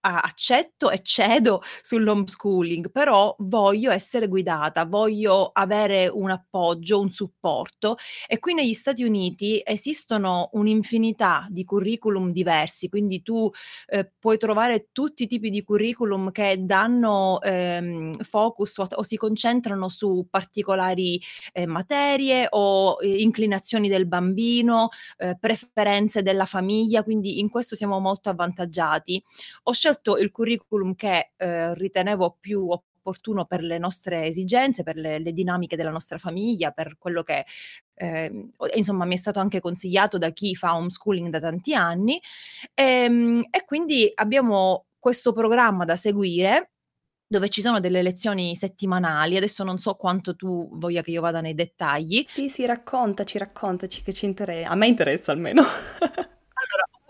accetto 0.00 0.90
e 0.90 1.00
cedo 1.02 1.62
sull'homeschooling, 1.82 2.90
però 2.90 3.34
voglio 3.40 3.90
essere 3.90 4.28
guidata, 4.28 4.84
voglio 4.86 5.50
avere 5.52 6.08
un 6.08 6.30
appoggio, 6.30 7.00
un 7.00 7.10
supporto." 7.12 7.96
E 8.26 8.38
qui 8.38 8.54
negli 8.54 8.72
Stati 8.72 9.04
Uniti 9.04 9.60
esistono 9.64 10.48
un'infinità 10.52 11.46
di 11.50 11.64
curriculum 11.64 12.32
diversi, 12.32 12.88
quindi 12.88 13.22
tu, 13.22 13.50
ehm, 13.88 14.10
puoi 14.18 14.38
trovare 14.38 14.88
tutti 14.92 15.24
i 15.24 15.26
tipi 15.26 15.50
di 15.50 15.62
curriculum 15.62 16.30
che 16.30 16.56
danno, 16.60 17.40
ehm, 17.42 18.18
focus 18.22 18.78
o 18.78 18.86
o 18.94 19.02
si 19.02 19.16
concentrano 19.16 19.88
su 19.88 20.26
particolari, 20.30 21.20
ehm, 21.52 21.70
materie 21.70 22.46
o, 22.50 22.96
ehm, 23.00 23.18
inclinazioni 23.18 23.88
del 23.88 24.06
bambino, 24.06 24.88
ehm, 25.18 25.36
preferenze 25.38 26.22
della 26.22 26.44
famiglia, 26.46 27.02
quindi 27.04 27.38
in 27.40 27.48
questo 27.48 27.74
siamo 27.76 27.98
molto 28.00 28.30
avvantaggiati. 28.30 29.22
Ho 29.64 29.72
scelto 29.90 30.16
il 30.16 30.30
curriculum 30.30 30.94
che, 30.94 31.32
ehm, 31.36 31.74
ritenevo 31.74 32.36
più 32.40 32.68
opportuno 32.68 33.44
per 33.46 33.62
le 33.62 33.78
nostre 33.78 34.26
esigenze, 34.26 34.82
per 34.82 34.96
le 34.96 35.18
le 35.18 35.32
dinamiche 35.32 35.76
della 35.76 35.90
nostra 35.90 36.18
famiglia, 36.18 36.70
per 36.70 36.96
quello 36.98 37.22
che, 37.22 37.44
o 38.56 38.66
insomma 38.74 39.04
mi 39.04 39.14
è 39.14 39.18
stato 39.18 39.40
anche 39.40 39.60
consigliato 39.60 40.16
da 40.18 40.30
chi 40.30 40.54
fa 40.54 40.74
homeschooling 40.76 41.28
da 41.28 41.40
tanti 41.40 41.74
anni, 41.74 42.20
ehm, 42.74 43.46
e 43.50 43.64
quindi 43.64 44.10
abbiamo 44.14 44.86
questo 44.98 45.32
programma 45.32 45.84
da 45.84 45.96
seguire, 45.96 46.72
dove 47.26 47.48
ci 47.48 47.62
sono 47.62 47.78
delle 47.80 48.02
lezioni 48.02 48.56
settimanali. 48.56 49.36
Adesso 49.36 49.62
non 49.64 49.78
so 49.78 49.94
quanto 49.94 50.34
tu 50.34 50.68
voglia 50.72 51.00
che 51.02 51.12
io 51.12 51.20
vada 51.20 51.40
nei 51.40 51.54
dettagli. 51.54 52.22
Sì, 52.26 52.48
sì, 52.48 52.66
raccontaci, 52.66 53.38
raccontaci 53.38 54.02
che 54.02 54.12
ci 54.12 54.26
intere 54.26 54.64
a 54.64 54.74
me 54.74 54.88
interessa 54.88 55.32
almeno. 55.32 55.62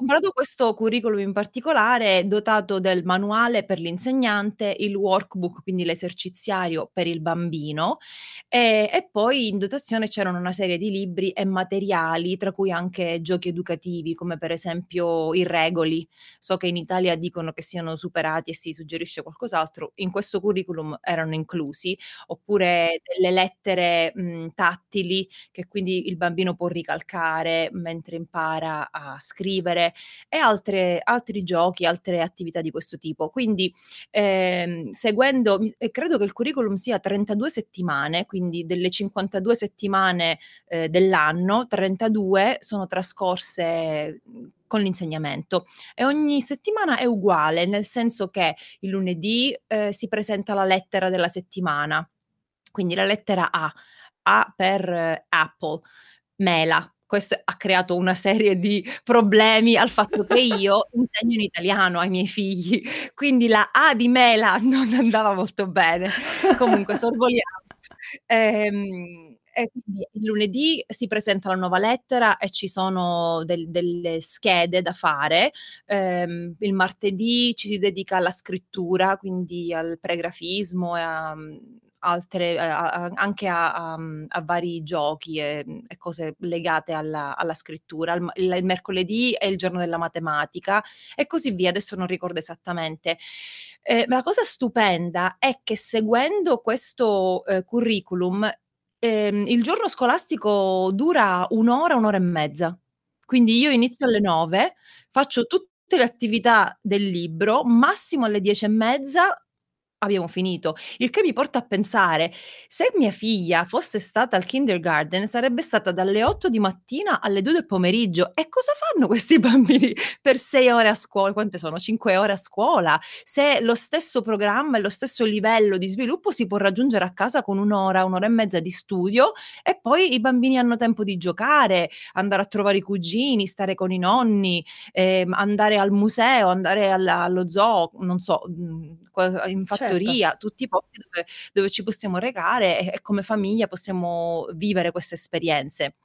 Comprato 0.00 0.30
questo 0.30 0.72
curriculum 0.72 1.18
in 1.20 1.32
particolare 1.34 2.26
dotato 2.26 2.80
del 2.80 3.04
manuale 3.04 3.64
per 3.66 3.78
l'insegnante, 3.78 4.74
il 4.78 4.94
workbook, 4.94 5.62
quindi 5.62 5.84
l'eserciziario 5.84 6.88
per 6.90 7.06
il 7.06 7.20
bambino, 7.20 7.98
ehm, 8.48 8.86
e 8.90 9.08
poi 9.12 9.48
in 9.48 9.58
dotazione 9.58 10.08
c'erano 10.08 10.38
una 10.38 10.52
serie 10.52 10.78
di 10.78 10.90
libri 10.90 11.32
e 11.32 11.44
materiali, 11.44 12.38
tra 12.38 12.50
cui 12.50 12.70
anche 12.70 13.20
giochi 13.20 13.48
educativi, 13.48 14.14
come 14.14 14.38
per 14.38 14.52
esempio 14.52 15.34
i 15.34 15.44
regoli. 15.44 16.08
So 16.38 16.56
che 16.56 16.66
in 16.68 16.76
Italia 16.78 17.14
dicono 17.16 17.52
che 17.52 17.60
siano 17.60 17.94
superati 17.96 18.48
e 18.50 18.54
si 18.54 18.72
suggerisce 18.72 19.20
qualcos'altro, 19.22 19.92
in 19.96 20.10
questo 20.10 20.40
curriculum 20.40 20.96
erano 21.02 21.34
inclusi, 21.34 21.94
oppure 22.28 23.02
delle 23.04 23.30
lettere, 23.34 24.12
mhmm, 24.14 24.52
tattili 24.54 25.28
che 25.50 25.66
quindi 25.68 26.08
il 26.08 26.16
bambino 26.16 26.54
può 26.54 26.68
ricalcare 26.68 27.68
mentre 27.74 28.16
impara 28.16 28.90
a 28.90 29.18
scrivere, 29.18 29.89
e 30.28 30.38
altre, 30.38 31.00
altri 31.02 31.42
giochi, 31.42 31.86
altre 31.86 32.20
attività 32.20 32.60
di 32.60 32.70
questo 32.70 32.98
tipo. 32.98 33.28
Quindi 33.28 33.72
ehm, 34.10 34.90
seguendo, 34.90 35.60
credo 35.90 36.18
che 36.18 36.24
il 36.24 36.32
curriculum 36.32 36.74
sia 36.74 36.98
32 36.98 37.50
settimane, 37.50 38.26
quindi 38.26 38.66
delle 38.66 38.90
52 38.90 39.54
settimane 39.54 40.38
eh, 40.66 40.88
dell'anno, 40.88 41.66
32 41.66 42.58
sono 42.60 42.86
trascorse 42.86 44.20
con 44.70 44.82
l'insegnamento 44.82 45.66
e 45.96 46.04
ogni 46.04 46.40
settimana 46.40 46.96
è 46.96 47.04
uguale, 47.04 47.66
nel 47.66 47.84
senso 47.84 48.28
che 48.28 48.54
il 48.80 48.90
lunedì 48.90 49.52
eh, 49.66 49.92
si 49.92 50.06
presenta 50.06 50.54
la 50.54 50.64
lettera 50.64 51.08
della 51.08 51.26
settimana, 51.26 52.08
quindi 52.70 52.94
la 52.94 53.04
lettera 53.04 53.50
A, 53.50 53.72
A 54.22 54.52
per 54.54 54.88
eh, 54.88 55.26
Apple, 55.28 55.80
mela. 56.36 56.94
Questo 57.10 57.36
ha 57.42 57.56
creato 57.56 57.96
una 57.96 58.14
serie 58.14 58.56
di 58.56 58.88
problemi 59.02 59.74
al 59.74 59.90
fatto 59.90 60.22
che 60.22 60.38
io 60.62 60.86
insegno 60.92 61.34
in 61.34 61.40
italiano 61.40 61.98
ai 61.98 62.08
miei 62.08 62.28
figli, 62.28 62.80
quindi 63.14 63.48
la 63.48 63.70
A 63.72 63.96
di 63.96 64.06
mela 64.06 64.56
non 64.58 64.94
andava 64.94 65.34
molto 65.34 65.66
bene. 65.66 66.06
Comunque 66.56 66.94
sorvoliamo. 66.94 67.64
Ehm, 68.26 69.36
e 69.52 69.70
quindi 69.72 70.06
il 70.12 70.24
lunedì 70.24 70.84
si 70.86 71.08
presenta 71.08 71.48
la 71.48 71.56
nuova 71.56 71.78
lettera 71.78 72.36
e 72.36 72.48
ci 72.48 72.68
sono 72.68 73.42
del, 73.44 73.68
delle 73.68 74.20
schede 74.20 74.80
da 74.80 74.92
fare. 74.92 75.50
Um, 75.86 76.54
il 76.60 76.72
martedì 76.74 77.52
ci 77.56 77.66
si 77.66 77.78
dedica 77.78 78.18
alla 78.18 78.30
scrittura, 78.30 79.16
quindi 79.16 79.74
al 79.74 79.98
pregrafismo 80.00 80.96
e 80.96 81.00
a, 81.00 81.34
altre, 82.00 82.58
a, 82.58 82.90
a, 82.90 83.10
anche 83.14 83.48
a, 83.48 83.94
a, 83.94 84.42
vari 84.42 84.82
giochi 84.82 85.38
e, 85.38 85.64
e 85.86 85.96
cose 85.96 86.36
legate 86.40 86.92
alla, 86.92 87.36
alla 87.36 87.54
scrittura. 87.54 88.14
Il, 88.14 88.30
il, 88.34 88.52
il, 88.52 88.64
mercoledì 88.64 89.32
è 89.32 89.46
il 89.46 89.56
giorno 89.56 89.78
della 89.78 89.98
matematica 89.98 90.82
e 91.14 91.26
così 91.26 91.52
via, 91.52 91.70
adesso 91.70 91.96
non 91.96 92.06
ricordo 92.06 92.38
esattamente. 92.38 93.18
Eh, 93.82 94.04
la 94.08 94.22
cosa 94.22 94.42
stupenda 94.42 95.36
è 95.38 95.60
che 95.62 95.76
seguendo 95.76 96.58
questo 96.58 97.44
eh, 97.46 97.64
curriculum 97.64 98.50
Ehm, 99.02 99.44
il 99.46 99.62
giorno 99.62 99.88
scolastico 99.88 100.90
dura 100.92 101.46
un'ora, 101.50 101.96
un'ora 101.96 102.18
e 102.18 102.20
mezza. 102.20 102.78
Quindi 103.24 103.58
io 103.58 103.70
inizio 103.70 104.06
alle 104.06 104.20
9, 104.20 104.74
faccio 105.10 105.46
tutte 105.46 105.96
le 105.96 106.02
attività 106.04 106.78
del 106.82 107.08
libro, 107.08 107.64
massimo 107.64 108.26
alle 108.26 108.40
10 108.40 108.64
e 108.66 108.68
mezza 108.68 109.44
abbiamo 110.00 110.28
finito. 110.28 110.76
Il 110.98 111.10
che 111.10 111.22
mi 111.22 111.32
porta 111.32 111.58
a 111.58 111.62
pensare, 111.62 112.32
se 112.68 112.92
mia 112.96 113.10
figlia 113.10 113.64
fosse 113.64 113.98
stata 113.98 114.36
al 114.36 114.44
kindergarten, 114.44 115.26
sarebbe 115.26 115.62
stata 115.62 115.92
dalle 115.92 116.24
8 116.24 116.48
di 116.48 116.58
mattina 116.58 117.20
alle 117.20 117.42
2 117.42 117.52
del 117.52 117.66
pomeriggio. 117.66 118.32
E 118.34 118.48
cosa 118.48 118.72
fanno 118.78 119.06
questi 119.06 119.38
bambini 119.40 119.94
per 120.20 120.36
6 120.36 120.70
ore 120.70 120.88
a 120.88 120.94
scuola? 120.94 121.32
Quante 121.32 121.58
sono? 121.58 121.78
5 121.78 122.16
ore 122.16 122.32
a 122.32 122.36
scuola? 122.36 122.98
Se 123.24 123.60
lo 123.60 123.74
stesso 123.74 124.22
programma 124.22 124.78
e 124.78 124.80
lo 124.80 124.88
stesso 124.88 125.24
livello 125.24 125.76
di 125.76 125.88
sviluppo 125.88 126.30
si 126.30 126.46
può 126.46 126.56
raggiungere 126.56 127.04
a 127.04 127.12
casa 127.12 127.42
con 127.42 127.58
un'ora, 127.58 128.04
un'ora 128.04 128.26
e 128.26 128.30
mezza 128.30 128.60
di 128.60 128.70
studio 128.70 129.32
e 129.62 129.78
poi 129.80 130.14
i 130.14 130.20
bambini 130.20 130.58
hanno 130.58 130.76
tempo 130.76 131.04
di 131.04 131.16
giocare, 131.16 131.90
andare 132.14 132.42
a 132.42 132.46
trovare 132.46 132.78
i 132.78 132.82
cugini, 132.82 133.46
stare 133.46 133.74
con 133.74 133.92
i 133.92 133.98
nonni, 133.98 134.64
eh, 134.92 135.26
andare 135.30 135.76
al 135.78 135.90
museo, 135.90 136.48
andare 136.48 136.90
alla, 136.90 137.22
allo 137.22 137.48
zoo, 137.48 137.90
non 137.98 138.18
so, 138.18 138.42
mm, 138.48 138.92
in 139.46 139.66
fattoria. 139.66 139.88
Certo 139.89 139.89
fattoria, 139.92 140.28
certo. 140.30 140.48
tutti 140.48 140.64
i 140.64 140.68
posti 140.68 140.98
dove, 140.98 141.26
dove 141.52 141.70
ci 141.70 141.82
possiamo 141.82 142.18
recare 142.18 142.78
e, 142.78 142.86
e 142.94 143.00
come 143.00 143.22
famiglia 143.22 143.66
possiamo 143.66 144.46
vivere 144.54 144.90
queste 144.90 145.14
esperienze. 145.14 145.96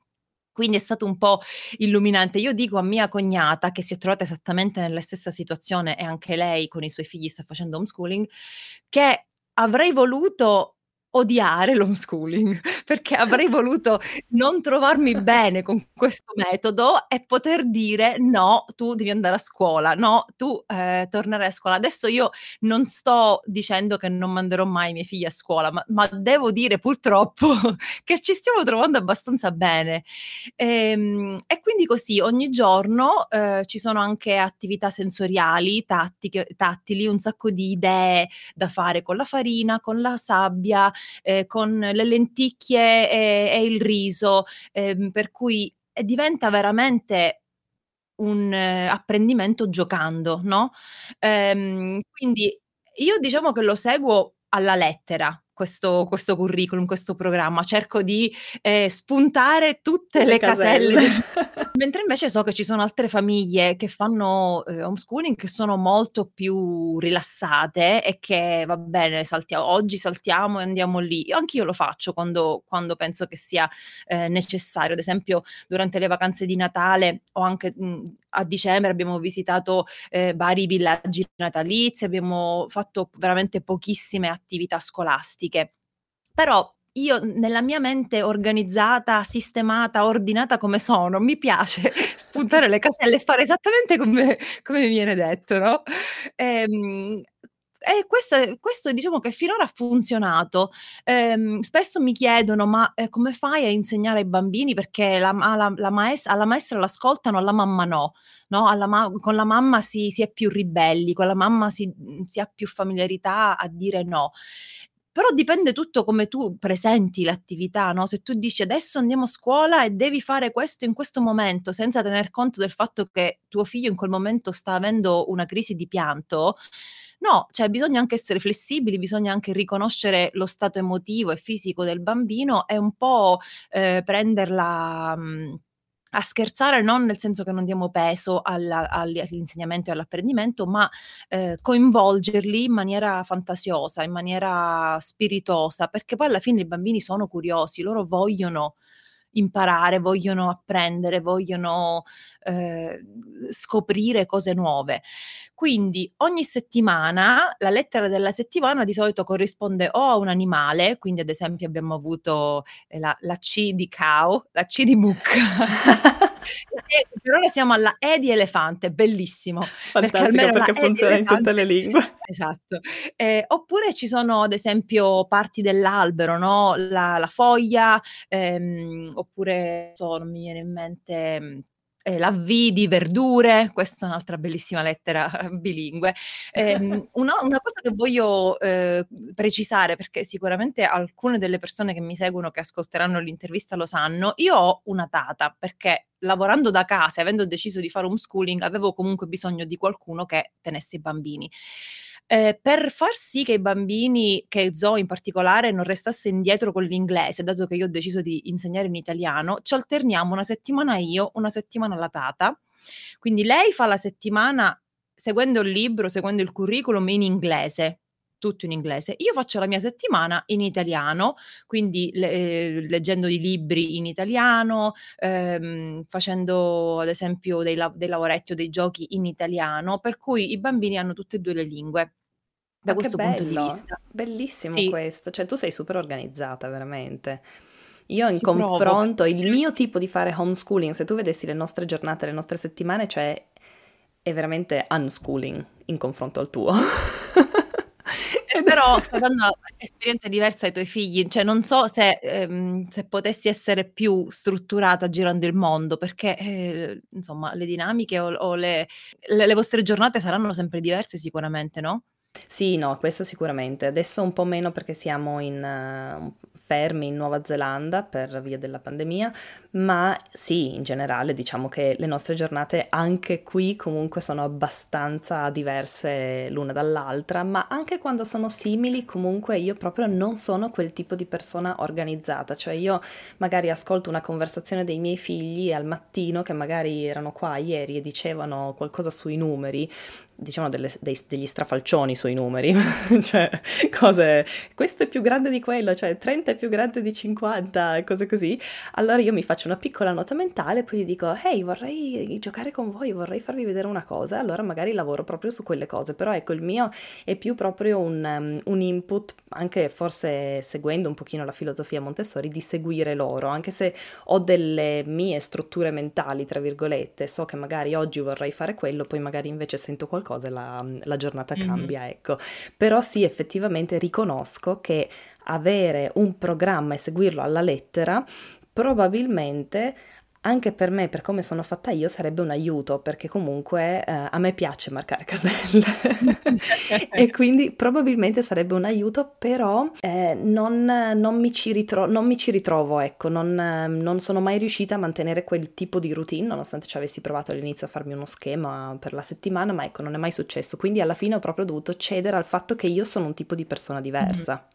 Quindi 0.52 0.78
è 0.78 0.80
stato 0.80 1.06
un 1.06 1.18
po' 1.18 1.42
illuminante. 1.80 2.40
Io 2.40 2.54
dico 2.54 2.78
a 2.78 2.82
mia 2.82 3.10
cognata, 3.10 3.72
che 3.72 3.82
si 3.82 3.94
è 3.94 3.98
trovata 3.98 4.24
esattamente 4.24 4.80
nella 4.80 5.02
stessa 5.02 5.30
situazione 5.30 5.98
e 5.98 6.04
anche 6.06 6.38
lei 6.38 6.70
con 6.70 6.82
i 6.82 6.90
suoi 6.90 7.06
figli 7.06 7.28
sta 7.28 7.44
facendo 7.44 7.76
homeschooling, 7.76 8.26
che 8.88 9.28
avrei 9.56 9.92
voluto 9.92 10.75
odiare 11.18 11.76
l'homeschooling 11.76 12.60
perché 12.86 13.16
avrei 13.16 13.48
voluto 13.48 14.00
non 14.30 14.62
trovarmi 14.62 15.16
bene 15.22 15.62
con 15.62 15.84
questo 15.94 16.34
metodo 16.36 17.08
e 17.08 17.24
poter 17.26 17.70
dire 17.70 18.18
no, 18.18 18.66
tu 18.76 18.96
devi 18.96 19.10
andare 19.10 19.36
a 19.36 19.40
scuola, 19.40 19.94
no, 19.94 20.26
tu 20.36 20.64
eh, 20.68 21.08
tornerai 21.10 21.48
a 21.48 21.52
scuola. 21.52 21.78
Adesso 21.78 22.08
io 22.08 22.30
non 22.62 22.86
sto 22.86 23.42
dicendo 23.46 23.98
che 23.98 24.10
non 24.10 24.32
manderò 24.32 24.66
mai 24.66 24.90
i 24.90 24.94
miei 24.94 25.06
figli 25.06 25.26
a 25.26 25.30
scuola, 25.30 25.72
ma, 25.72 25.84
ma 25.90 26.08
devo 26.12 26.52
dire 26.52 26.80
purtroppo 26.80 27.48
che 28.04 28.20
ci 28.20 28.34
stiamo 28.34 28.64
trovando 28.64 28.98
abbastanza 28.98 29.52
bene. 29.52 30.04
E, 30.56 30.66
ehm, 30.66 31.38
e 31.48 31.60
quindi 31.62 31.86
così 31.86 32.20
ogni 32.20 32.50
giorno 32.50 33.30
eh, 33.30 33.62
ci 33.66 33.80
sono 33.80 34.00
anche 34.00 34.38
attività 34.38 34.90
sensoriali, 34.90 35.86
tattiche, 35.86 36.48
tattili, 36.56 37.08
un 37.08 37.20
sacco 37.20 37.50
di 37.50 37.72
idee 37.72 38.28
da 38.54 38.68
fare 38.68 39.02
con 39.02 39.16
la 39.16 39.26
farina, 39.26 39.80
con 39.80 40.02
la 40.02 40.18
sabbia, 40.18 40.92
eh, 41.22 41.46
con 41.46 41.78
le 41.80 42.04
lenticchie 42.04 43.10
e, 43.10 43.50
e 43.54 43.64
il 43.64 43.82
riso, 43.82 44.44
eh, 44.72 45.10
per 45.12 45.32
cui 45.32 45.74
eh, 45.94 46.04
diventa 46.04 46.50
veramente 46.50 47.42
un 48.18 48.54
eh, 48.54 48.88
apprendimento 48.88 49.70
giocando, 49.70 50.40
no? 50.44 50.72
Ehm, 51.20 52.00
quindi 52.12 52.58
io 52.98 53.18
diciamo 53.20 53.52
che 53.52 53.62
lo 53.62 53.76
seguo 53.76 54.36
alla 54.50 54.76
lettera, 54.76 55.38
questo, 55.54 56.06
questo, 56.08 56.36
curriculum, 56.36 56.86
questo 56.86 57.16
programma, 57.16 57.64
cerco 57.64 58.02
di 58.02 58.34
eh, 58.62 58.88
spuntare 58.90 59.80
tutte 59.82 60.20
le, 60.20 60.34
le 60.34 60.38
caselle. 60.38 60.94
caselle. 60.94 61.24
Mentre 61.78 62.02
invece 62.02 62.30
so 62.30 62.42
che 62.44 62.54
ci 62.54 62.64
sono 62.64 62.82
altre 62.82 63.10
famiglie 63.10 63.76
che 63.76 63.90
fanno 63.90 64.64
eh, 64.66 64.82
homeschooling 64.82 65.36
che 65.36 65.48
sono 65.48 65.76
molto 65.76 66.26
più 66.26 66.98
rilassate 67.00 68.02
e 68.02 68.18
che 68.20 68.64
va 68.66 68.78
bene, 68.78 69.26
saltiamo, 69.26 69.66
oggi 69.66 69.98
saltiamo 69.98 70.60
e 70.60 70.64
andiamo 70.64 71.00
lì. 71.00 71.32
Anch'io 71.34 71.66
lo 71.66 71.74
faccio 71.74 72.14
quando, 72.14 72.64
quando 72.66 72.96
penso 72.96 73.26
che 73.26 73.36
sia 73.36 73.70
eh, 74.06 74.30
necessario. 74.30 74.94
Ad 74.94 75.00
esempio, 75.00 75.42
durante 75.68 76.00
le 76.00 76.08
vacanze 76.08 76.46
di 76.46 76.56
Natale 76.56 77.24
o 77.34 77.42
anche 77.42 77.74
mh, 77.76 78.16
a 78.30 78.46
dicembre 78.46 78.92
abbiamo 78.92 79.20
visitato 79.20 79.86
eh, 80.10 80.34
vari 80.34 80.68
villaggi 80.68 81.26
natalizi, 81.36 82.06
abbiamo 82.06 82.68
fatto 82.70 83.10
veramente 83.18 83.62
pochissime 83.62 84.30
attività 84.30 84.80
scolastiche. 84.80 85.74
Però 86.34 86.75
io 86.98 87.20
nella 87.20 87.62
mia 87.62 87.80
mente 87.80 88.22
organizzata, 88.22 89.24
sistemata, 89.24 90.06
ordinata 90.06 90.58
come 90.58 90.80
sono, 90.80 91.20
mi 91.20 91.38
piace 91.38 91.92
spuntare 92.16 92.68
le 92.70 92.80
caselle 92.80 93.16
e 93.16 93.20
fare 93.20 93.42
esattamente 93.44 93.98
come, 93.98 94.38
come 94.64 94.80
mi 94.82 94.90
viene 94.90 95.16
detto, 95.16 95.60
no? 95.60 95.84
Ehm, 96.36 97.22
e 97.88 98.08
questo, 98.08 98.38
questo, 98.60 98.92
diciamo 98.92 99.20
che 99.20 99.30
finora 99.30 99.64
ha 99.64 99.72
funzionato. 99.74 100.72
Ehm, 101.04 101.60
spesso 101.60 102.00
mi 102.02 102.14
chiedono: 102.14 102.66
ma 102.66 102.94
eh, 102.96 103.10
come 103.10 103.32
fai 103.34 103.66
a 103.66 103.70
insegnare 103.70 104.20
ai 104.20 104.26
bambini? 104.26 104.74
Perché 104.74 105.20
la, 105.20 105.32
la, 105.32 105.72
la 105.76 105.92
maestra, 105.92 106.34
alla 106.34 106.46
maestra 106.46 106.80
l'ascoltano, 106.80 107.38
alla 107.38 107.52
mamma 107.52 107.86
no. 107.86 108.14
no? 108.48 108.68
Alla 108.68 108.88
ma- 108.88 109.12
con 109.20 109.36
la 109.36 109.46
mamma 109.46 109.82
si, 109.82 110.10
si, 110.10 110.24
è 110.24 110.32
più 110.32 110.50
ribelli, 110.50 111.14
con 111.14 111.28
la 111.28 111.36
mamma 111.36 111.70
si, 111.70 111.94
si 112.26 112.40
ha 112.40 112.50
più 112.54 112.66
familiarità 112.68 113.56
a 113.58 113.68
dire 113.68 114.02
no. 114.04 114.32
Però 115.16 115.30
dipende 115.34 115.72
tutto 115.72 116.04
come 116.04 116.28
tu 116.28 116.58
presenti 116.58 117.24
l'attività, 117.24 117.94
no? 117.94 118.06
Se 118.06 118.18
tu 118.22 118.34
dici 118.34 118.62
adesso 118.64 119.00
andiamo 119.00 119.24
a 119.24 119.28
scuola 119.28 119.86
e 119.86 119.92
devi 119.92 120.20
fare 120.20 120.52
questo 120.52 120.84
in 120.84 120.94
questo 120.94 121.22
momento, 121.22 121.72
senza 121.72 122.02
tener 122.02 122.30
conto 122.32 122.60
del 122.60 122.70
fatto 122.70 123.06
che 123.10 123.40
tuo 123.48 123.64
figlio 123.64 123.88
in 123.90 123.96
quel 123.96 124.10
momento 124.10 124.52
sta 124.52 124.74
avendo 124.74 125.30
una 125.32 125.46
crisi 125.46 125.74
di 125.74 125.88
pianto, 125.88 126.58
no, 127.20 127.48
cioè 127.52 127.70
bisogna 127.70 128.02
anche 128.02 128.16
essere 128.16 128.42
flessibili, 128.42 128.98
bisogna 128.98 129.32
anche 129.32 129.54
riconoscere 129.54 130.32
lo 130.34 130.46
stato 130.46 130.80
emotivo 130.80 131.32
e 131.32 131.38
fisico 131.38 131.86
del 131.86 132.02
bambino 132.02 132.68
e 132.68 132.78
un 132.78 132.92
po' 132.94 133.40
eh, 133.70 134.02
prenderla... 134.04 135.16
Mh, 135.16 135.60
a 136.16 136.22
scherzare 136.22 136.82
non 136.82 137.06
nel 137.06 137.20
senso 137.20 137.44
che 137.44 137.52
non 137.52 137.66
diamo 137.66 137.90
peso 137.90 138.42
alla, 138.42 138.90
all'insegnamento 138.90 139.90
e 139.90 139.94
all'apprendimento, 139.94 140.66
ma 140.66 140.90
eh, 141.28 141.58
coinvolgerli 141.62 142.64
in 142.64 142.72
maniera 142.74 143.24
fantasiosa, 143.24 144.04
in 144.04 144.12
maniera 144.12 144.98
spiritosa, 145.00 145.88
perché 145.88 146.16
poi 146.16 146.28
alla 146.28 146.40
fine 146.40 146.62
i 146.62 146.66
bambini 146.66 147.02
sono 147.02 147.28
curiosi, 147.28 147.82
loro 147.82 148.06
vogliono 148.06 148.76
imparare, 149.36 150.00
vogliono 150.00 150.50
apprendere, 150.50 151.22
vogliono 151.22 152.04
eh, 152.44 153.00
scoprire 153.50 154.26
cose 154.26 154.54
nuove. 154.54 155.02
Quindi 155.54 156.12
ogni 156.18 156.44
settimana 156.44 157.56
la 157.60 157.70
lettera 157.70 158.08
della 158.08 158.32
settimana 158.32 158.84
di 158.84 158.94
solito 158.94 159.24
corrisponde 159.24 159.90
o 159.92 160.10
a 160.10 160.18
un 160.18 160.28
animale, 160.28 160.98
quindi 160.98 161.22
ad 161.22 161.30
esempio 161.30 161.68
abbiamo 161.68 161.96
avuto 161.96 162.64
eh, 162.88 163.00
la, 163.00 163.16
la 163.22 163.38
C 163.38 163.72
di 163.72 163.88
cow, 163.90 164.44
la 164.52 164.66
C 164.66 164.84
di 164.84 164.96
mucca. 164.96 166.14
per 167.22 167.34
ora 167.34 167.48
siamo 167.50 167.74
alla 167.74 167.96
E 167.98 168.20
di 168.20 168.32
elefante, 168.32 168.92
bellissimo. 168.92 169.62
Fantastico 169.62 170.32
perché, 170.32 170.52
perché 170.52 170.74
funziona 170.74 171.18
in 171.18 171.26
tutte 171.26 171.52
le 171.52 171.64
lingue. 171.64 172.14
Esatto. 172.28 172.80
Eh, 173.16 173.46
oppure 173.48 173.94
ci 173.94 174.08
sono 174.08 174.42
ad 174.42 174.52
esempio 174.52 175.28
parti 175.28 175.62
dell'albero, 175.62 176.40
no? 176.40 176.74
la, 176.76 177.20
la 177.20 177.28
foglia, 177.28 178.02
ehm, 178.28 179.12
oppure 179.14 179.92
so, 179.94 180.18
non 180.18 180.32
mi 180.32 180.40
viene 180.42 180.60
in 180.60 180.72
mente 180.72 181.64
eh, 182.08 182.20
la 182.20 182.30
V 182.30 182.46
di 182.46 182.88
verdure, 182.88 183.72
questa 183.74 184.06
è 184.06 184.10
un'altra 184.10 184.38
bellissima 184.38 184.84
lettera 184.84 185.28
bilingue. 185.52 186.14
Eh, 186.52 186.76
una, 187.14 187.34
una, 187.42 187.60
cosa 187.60 187.82
che 187.82 187.90
voglio 187.96 188.60
eh, 188.60 189.08
precisare, 189.34 189.96
perché 189.96 190.24
sicuramente 190.24 190.84
alcune 190.84 191.40
delle 191.40 191.58
persone 191.58 191.96
che 191.96 192.02
mi 192.02 192.16
seguono, 192.16 192.52
che 192.52 192.60
ascolteranno 192.60 193.20
l'intervista 193.20 193.76
lo 193.76 193.88
sanno, 193.88 194.34
io 194.36 194.56
ho 194.56 194.82
una 194.86 195.08
tata, 195.08 195.56
perché 195.58 196.10
lavorando 196.20 196.70
da 196.70 196.86
casa, 196.86 197.22
avendo 197.22 197.46
deciso 197.48 197.80
di 197.80 197.90
fare 197.90 198.06
homeschooling, 198.06 198.62
avevo 198.62 198.94
comunque 198.94 199.26
bisogno 199.26 199.66
di 199.66 199.76
qualcuno 199.76 200.26
che 200.26 200.52
tenesse 200.62 200.98
i 200.98 201.00
bambini. 201.00 201.50
Eh, 202.30 202.58
per 202.60 202.90
far 202.90 203.12
sì 203.14 203.44
che 203.44 203.54
i 203.54 203.60
bambini, 203.60 204.46
che 204.48 204.74
Zoe 204.74 205.00
in 205.00 205.06
particolare, 205.06 205.72
non 205.72 205.84
restasse 205.84 206.28
indietro 206.30 206.72
con 206.72 206.84
l'inglese, 206.84 207.44
dato 207.44 207.68
che 207.68 207.76
io 207.76 207.86
ho 207.86 207.90
deciso 207.90 208.20
di 208.22 208.50
insegnare 208.50 208.88
in 208.88 208.96
italiano, 208.96 209.60
ci 209.62 209.76
alterniamo 209.76 210.34
una 210.34 210.44
settimana 210.44 210.98
io, 210.98 211.30
una 211.36 211.50
settimana 211.50 211.96
la 211.96 212.10
tata. 212.10 212.60
Quindi 213.20 213.44
lei 213.44 213.72
fa 213.72 213.86
la 213.86 213.98
settimana 213.98 214.80
seguendo 215.14 215.62
il 215.62 215.70
libro, 215.70 216.08
seguendo 216.08 216.42
il 216.42 216.52
curriculum 216.52 217.08
in 217.10 217.22
inglese, 217.22 218.00
tutto 218.38 218.66
in 218.66 218.72
inglese. 218.72 219.16
Io 219.18 219.34
faccio 219.34 219.60
la 219.60 219.68
mia 219.68 219.80
settimana 219.80 220.44
in 220.48 220.62
italiano, 220.62 221.36
quindi 221.66 222.12
le, 222.14 222.32
eh, 222.32 222.86
leggendo 222.88 223.28
i 223.28 223.40
libri 223.40 223.98
in 223.98 224.06
italiano, 224.06 224.94
ehm, 225.18 226.04
facendo 226.08 227.00
ad 227.00 227.08
esempio 227.08 227.64
dei, 227.64 227.78
dei 227.94 228.08
lavoretti 228.08 228.52
o 228.54 228.56
dei 228.56 228.70
giochi 228.70 229.16
in 229.16 229.26
italiano, 229.26 230.00
per 230.00 230.18
cui 230.18 230.52
i 230.52 230.60
bambini 230.60 230.98
hanno 230.98 231.14
tutte 231.14 231.38
e 231.38 231.40
due 231.40 231.54
le 231.54 231.64
lingue 231.64 232.14
da 232.86 232.94
Ma 232.94 233.00
questo 233.00 233.18
punto 233.18 233.44
di 233.44 233.58
vista. 233.58 234.00
Bellissimo 234.12 234.76
sì. 234.76 234.90
questo, 234.90 235.32
cioè 235.32 235.46
tu 235.46 235.56
sei 235.56 235.72
super 235.72 235.96
organizzata 235.96 236.70
veramente. 236.70 237.42
Io 238.08 238.28
in 238.28 238.36
Ci 238.36 238.42
confronto, 238.42 239.24
provo. 239.24 239.40
il 239.40 239.50
mio 239.50 239.72
tipo 239.72 239.98
di 239.98 240.08
fare 240.08 240.34
homeschooling, 240.38 240.94
se 240.94 241.06
tu 241.06 241.16
vedessi 241.16 241.48
le 241.48 241.54
nostre 241.54 241.86
giornate, 241.86 242.28
le 242.28 242.32
nostre 242.32 242.58
settimane, 242.58 243.08
cioè 243.08 243.44
è 244.22 244.34
veramente 244.34 244.86
unschooling 244.90 245.66
in 245.86 245.98
confronto 245.98 246.40
al 246.40 246.52
tuo. 246.52 246.72
Però 248.64 248.98
sta 249.00 249.20
dando 249.20 249.58
esperienze 249.78 250.30
diverse 250.30 250.68
ai 250.68 250.72
tuoi 250.72 250.86
figli, 250.86 251.28
cioè 251.28 251.44
non 251.44 251.64
so 251.64 251.88
se, 251.88 252.20
ehm, 252.22 252.88
se 252.90 253.06
potessi 253.08 253.48
essere 253.50 253.86
più 253.90 254.30
strutturata 254.30 255.10
girando 255.10 255.46
il 255.46 255.54
mondo, 255.54 255.98
perché 255.98 256.38
eh, 256.38 257.02
insomma 257.12 257.54
le 257.56 257.66
dinamiche 257.66 258.20
o, 258.20 258.34
o 258.34 258.56
le, 258.56 258.88
le, 259.30 259.46
le 259.46 259.54
vostre 259.54 259.82
giornate 259.82 260.20
saranno 260.20 260.54
sempre 260.54 260.80
diverse 260.80 261.18
sicuramente, 261.18 261.82
no? 261.82 262.04
Sì, 262.48 262.78
no, 262.78 262.98
questo 262.98 263.24
sicuramente. 263.24 263.86
Adesso 263.86 264.22
un 264.22 264.34
po' 264.34 264.44
meno 264.46 264.72
perché 264.72 264.94
siamo 264.94 265.40
in, 265.40 265.62
uh, 265.64 266.34
fermi 266.58 267.08
in 267.08 267.16
Nuova 267.16 267.42
Zelanda 267.44 268.04
per 268.04 268.42
via 268.42 268.58
della 268.58 268.80
pandemia, 268.80 269.32
ma 269.72 270.18
sì, 270.32 270.74
in 270.76 270.84
generale 270.84 271.34
diciamo 271.34 271.68
che 271.68 271.96
le 271.98 272.06
nostre 272.06 272.34
giornate 272.34 272.88
anche 272.90 273.44
qui 273.44 273.76
comunque 273.76 274.22
sono 274.22 274.44
abbastanza 274.44 275.50
diverse 275.50 276.50
l'una 276.50 276.72
dall'altra, 276.72 277.44
ma 277.44 277.68
anche 277.70 277.98
quando 277.98 278.24
sono 278.24 278.50
simili 278.50 279.06
comunque 279.06 279.58
io 279.58 279.76
proprio 279.76 280.08
non 280.08 280.38
sono 280.38 280.70
quel 280.70 280.94
tipo 280.94 281.16
di 281.16 281.26
persona 281.26 281.76
organizzata, 281.80 282.56
cioè 282.56 282.74
io 282.74 283.02
magari 283.38 283.70
ascolto 283.70 284.10
una 284.10 284.22
conversazione 284.22 284.84
dei 284.84 285.00
miei 285.00 285.18
figli 285.18 285.72
al 285.72 285.86
mattino 285.86 286.42
che 286.42 286.54
magari 286.54 287.06
erano 287.06 287.32
qua 287.32 287.58
ieri 287.58 287.98
e 287.98 288.02
dicevano 288.02 288.74
qualcosa 288.78 289.10
sui 289.10 289.36
numeri 289.38 289.90
diciamo 290.36 290.68
delle, 290.68 290.92
dei, 291.00 291.18
degli 291.28 291.46
strafalcioni 291.46 292.16
sui 292.16 292.34
numeri, 292.34 292.76
cioè 293.24 293.50
cose, 293.98 294.46
questo 294.76 295.04
è 295.04 295.08
più 295.08 295.22
grande 295.22 295.50
di 295.50 295.62
quello, 295.62 295.96
cioè 295.96 296.18
30 296.18 296.52
è 296.52 296.56
più 296.56 296.68
grande 296.68 297.02
di 297.02 297.14
50, 297.14 298.04
cose 298.04 298.26
così, 298.26 298.60
allora 298.94 299.22
io 299.22 299.32
mi 299.32 299.44
faccio 299.44 299.68
una 299.68 299.78
piccola 299.78 300.12
nota 300.12 300.36
mentale, 300.36 300.84
poi 300.84 301.00
gli 301.00 301.06
dico, 301.06 301.34
hey 301.42 301.64
vorrei 301.64 302.38
giocare 302.40 302.72
con 302.72 302.92
voi, 302.92 303.14
vorrei 303.14 303.40
farvi 303.40 303.64
vedere 303.64 303.88
una 303.88 304.04
cosa, 304.04 304.38
allora 304.38 304.62
magari 304.62 304.92
lavoro 304.92 305.24
proprio 305.24 305.52
su 305.52 305.64
quelle 305.64 305.86
cose, 305.86 306.14
però 306.14 306.34
ecco 306.34 306.52
il 306.52 306.62
mio 306.62 306.90
è 307.24 307.36
più 307.38 307.56
proprio 307.56 308.00
un, 308.00 308.24
um, 308.24 308.62
un 308.66 308.82
input, 308.82 309.36
anche 309.50 309.88
forse 309.88 310.62
seguendo 310.62 311.08
un 311.08 311.16
pochino 311.16 311.46
la 311.46 311.54
filosofia 311.54 312.02
Montessori, 312.02 312.50
di 312.50 312.62
seguire 312.62 313.14
loro, 313.16 313.48
anche 313.48 313.72
se 313.72 313.94
ho 314.26 314.40
delle 314.40 315.04
mie 315.06 315.40
strutture 315.40 315.92
mentali, 315.92 316.46
tra 316.46 316.60
virgolette, 316.60 317.26
so 317.26 317.46
che 317.46 317.56
magari 317.56 317.96
oggi 317.96 318.20
vorrei 318.20 318.52
fare 318.52 318.74
quello, 318.74 319.06
poi 319.06 319.20
magari 319.20 319.48
invece 319.48 319.78
sento 319.78 320.08
qualcosa 320.08 320.24
qualcosa 320.26 320.50
la, 320.50 320.84
la 321.04 321.18
giornata 321.18 321.56
mm-hmm. 321.56 321.68
cambia, 321.68 322.10
ecco. 322.10 322.38
Però 322.76 323.00
sì, 323.02 323.24
effettivamente 323.24 324.00
riconosco 324.00 324.82
che 324.82 325.08
avere 325.46 326.12
un 326.16 326.38
programma 326.38 326.96
e 326.96 326.98
seguirlo 326.98 327.42
alla 327.42 327.62
lettera 327.62 328.26
probabilmente 328.74 329.96
anche 330.46 330.72
per 330.72 330.92
me, 330.92 331.10
per 331.10 331.22
come 331.22 331.42
sono 331.42 331.64
fatta 331.64 331.92
io, 331.92 332.08
sarebbe 332.08 332.42
un 332.42 332.52
aiuto, 332.52 333.00
perché 333.00 333.28
comunque 333.28 334.04
eh, 334.04 334.28
a 334.30 334.38
me 334.38 334.54
piace 334.54 334.92
marcare 334.92 335.26
caselle 335.26 335.86
e 337.12 337.32
quindi 337.32 337.72
probabilmente 337.72 338.42
sarebbe 338.42 338.76
un 338.76 338.86
aiuto, 338.86 339.36
però 339.38 339.90
eh, 340.00 340.36
non, 340.40 340.86
non, 340.86 341.40
mi 341.40 341.52
ritro- 341.72 342.06
non, 342.06 342.26
mi 342.26 342.38
ci 342.38 342.52
ritrovo, 342.52 343.00
ecco, 343.00 343.28
non, 343.28 343.54
non, 343.56 344.20
sono 344.20 344.40
mai 344.40 344.58
riuscita 344.60 344.96
a 344.96 345.00
mantenere 345.00 345.44
quel 345.44 345.74
tipo 345.74 346.00
di 346.00 346.14
routine, 346.14 346.48
nonostante 346.48 346.88
ci 346.88 346.98
avessi 346.98 347.22
provato 347.22 347.52
all'inizio 347.52 347.88
a 347.88 347.90
farmi 347.90 348.14
uno 348.14 348.26
schema 348.26 348.96
per 349.00 349.14
la 349.14 349.22
settimana, 349.22 349.74
ma 349.74 349.84
ecco, 349.84 350.04
non 350.04 350.14
è 350.14 350.18
mai 350.18 350.32
successo, 350.32 350.78
quindi 350.78 351.02
alla 351.02 351.16
fine 351.16 351.36
ho 351.36 351.40
proprio 351.40 351.66
dovuto 351.66 351.96
cedere 351.96 352.38
al 352.38 352.46
fatto 352.46 352.76
che 352.76 352.88
io 352.88 353.04
sono 353.04 353.26
un 353.26 353.34
tipo 353.34 353.56
di 353.56 353.66
persona 353.66 354.00
diversa. 354.00 354.54
Mm-hmm. 354.54 354.74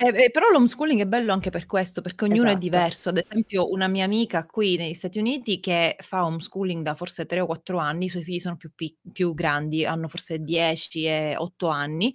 Eh, 0.00 0.26
eh, 0.26 0.30
però 0.30 0.48
l'homeschooling 0.50 1.00
è 1.00 1.06
bello 1.06 1.32
anche 1.32 1.50
per 1.50 1.66
questo, 1.66 2.02
perché 2.02 2.24
ognuno 2.24 2.44
è 2.44 2.46
esatto. 2.50 2.58
diverso. 2.60 3.08
Ad 3.08 3.16
esempio, 3.18 3.68
una 3.72 3.88
mia 3.88 4.04
amica 4.04 4.46
qui 4.46 4.76
negli 4.76 4.94
Stati 4.94 5.18
Uniti 5.18 5.58
che 5.58 5.96
fa 5.98 6.24
homeschooling 6.24 6.84
da 6.84 6.94
forse 6.94 7.26
3 7.26 7.40
o 7.40 7.46
4 7.46 7.78
anni, 7.78 8.04
i 8.04 8.08
suoi 8.08 8.22
figli 8.22 8.38
sono 8.38 8.56
più, 8.56 8.70
pic- 8.72 9.00
più 9.12 9.34
grandi, 9.34 9.84
hanno 9.84 10.06
forse 10.06 10.38
10 10.38 11.04
e 11.04 11.34
8 11.36 11.66
anni. 11.66 12.14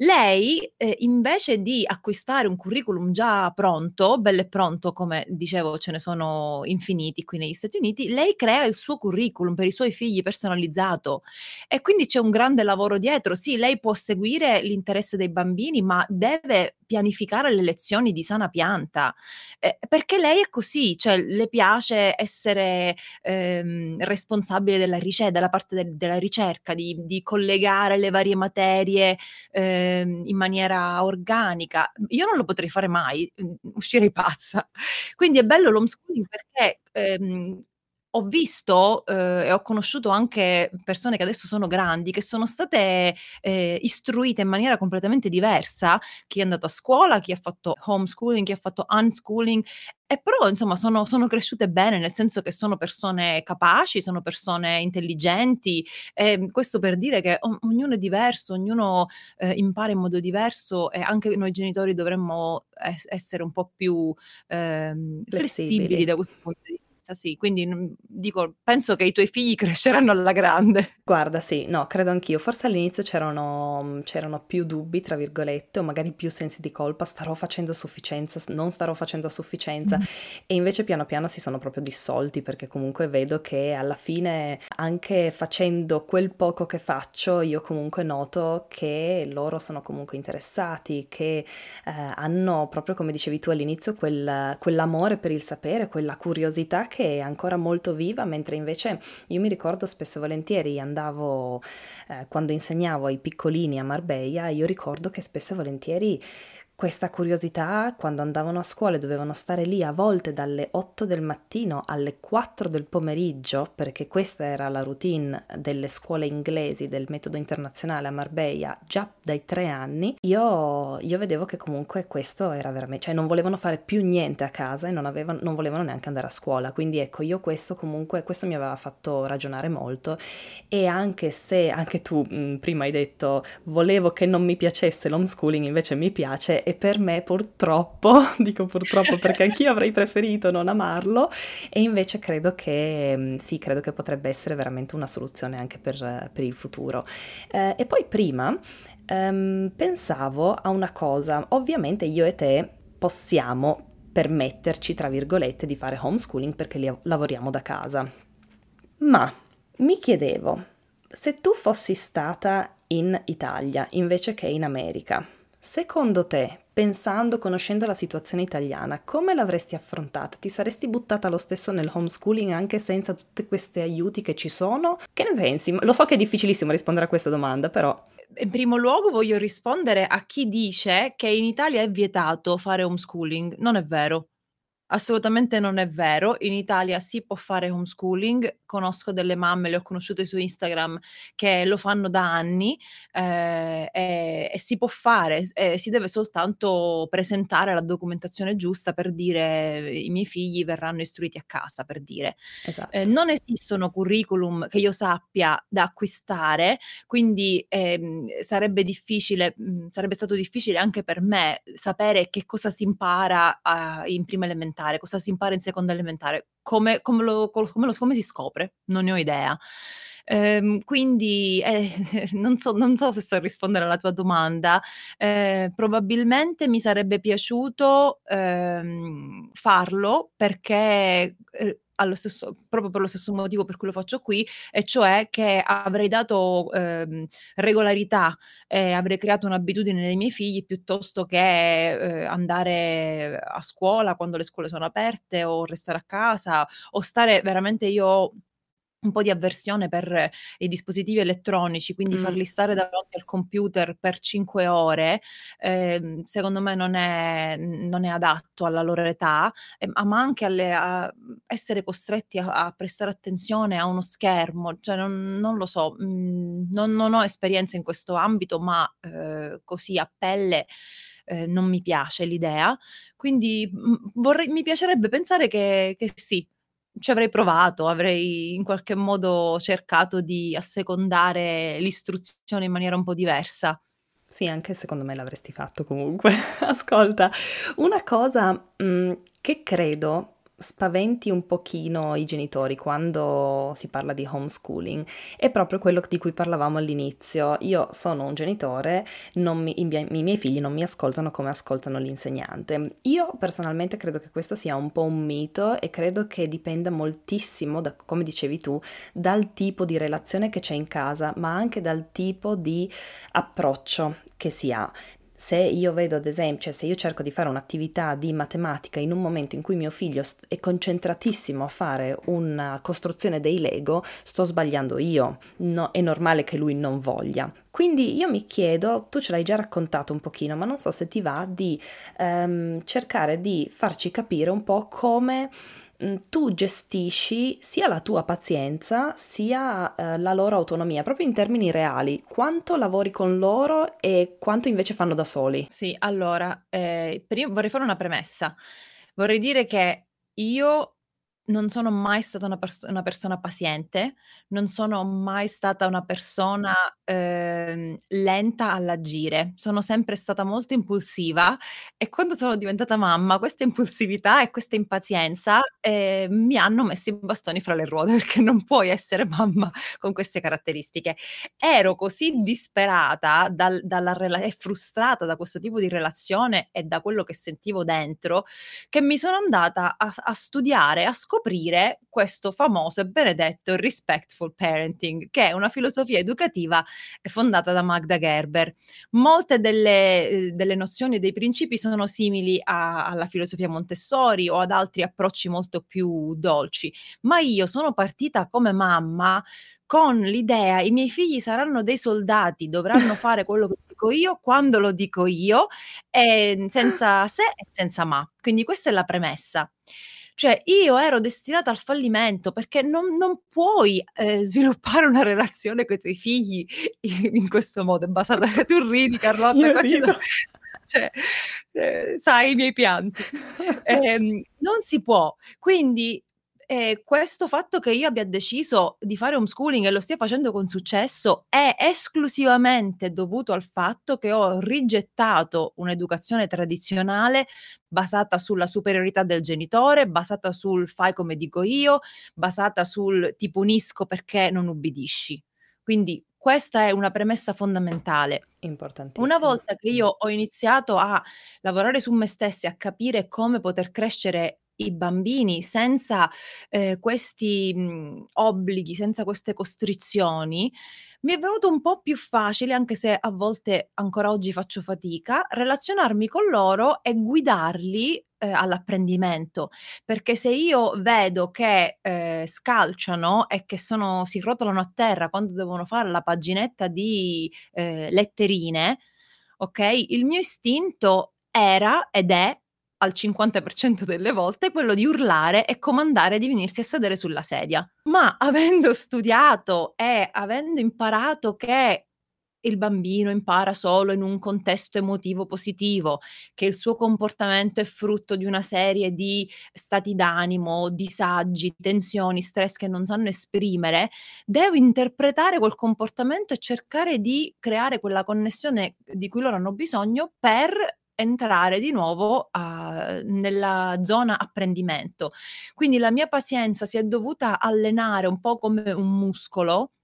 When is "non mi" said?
134.26-134.56, 271.46-271.82, 300.60-300.82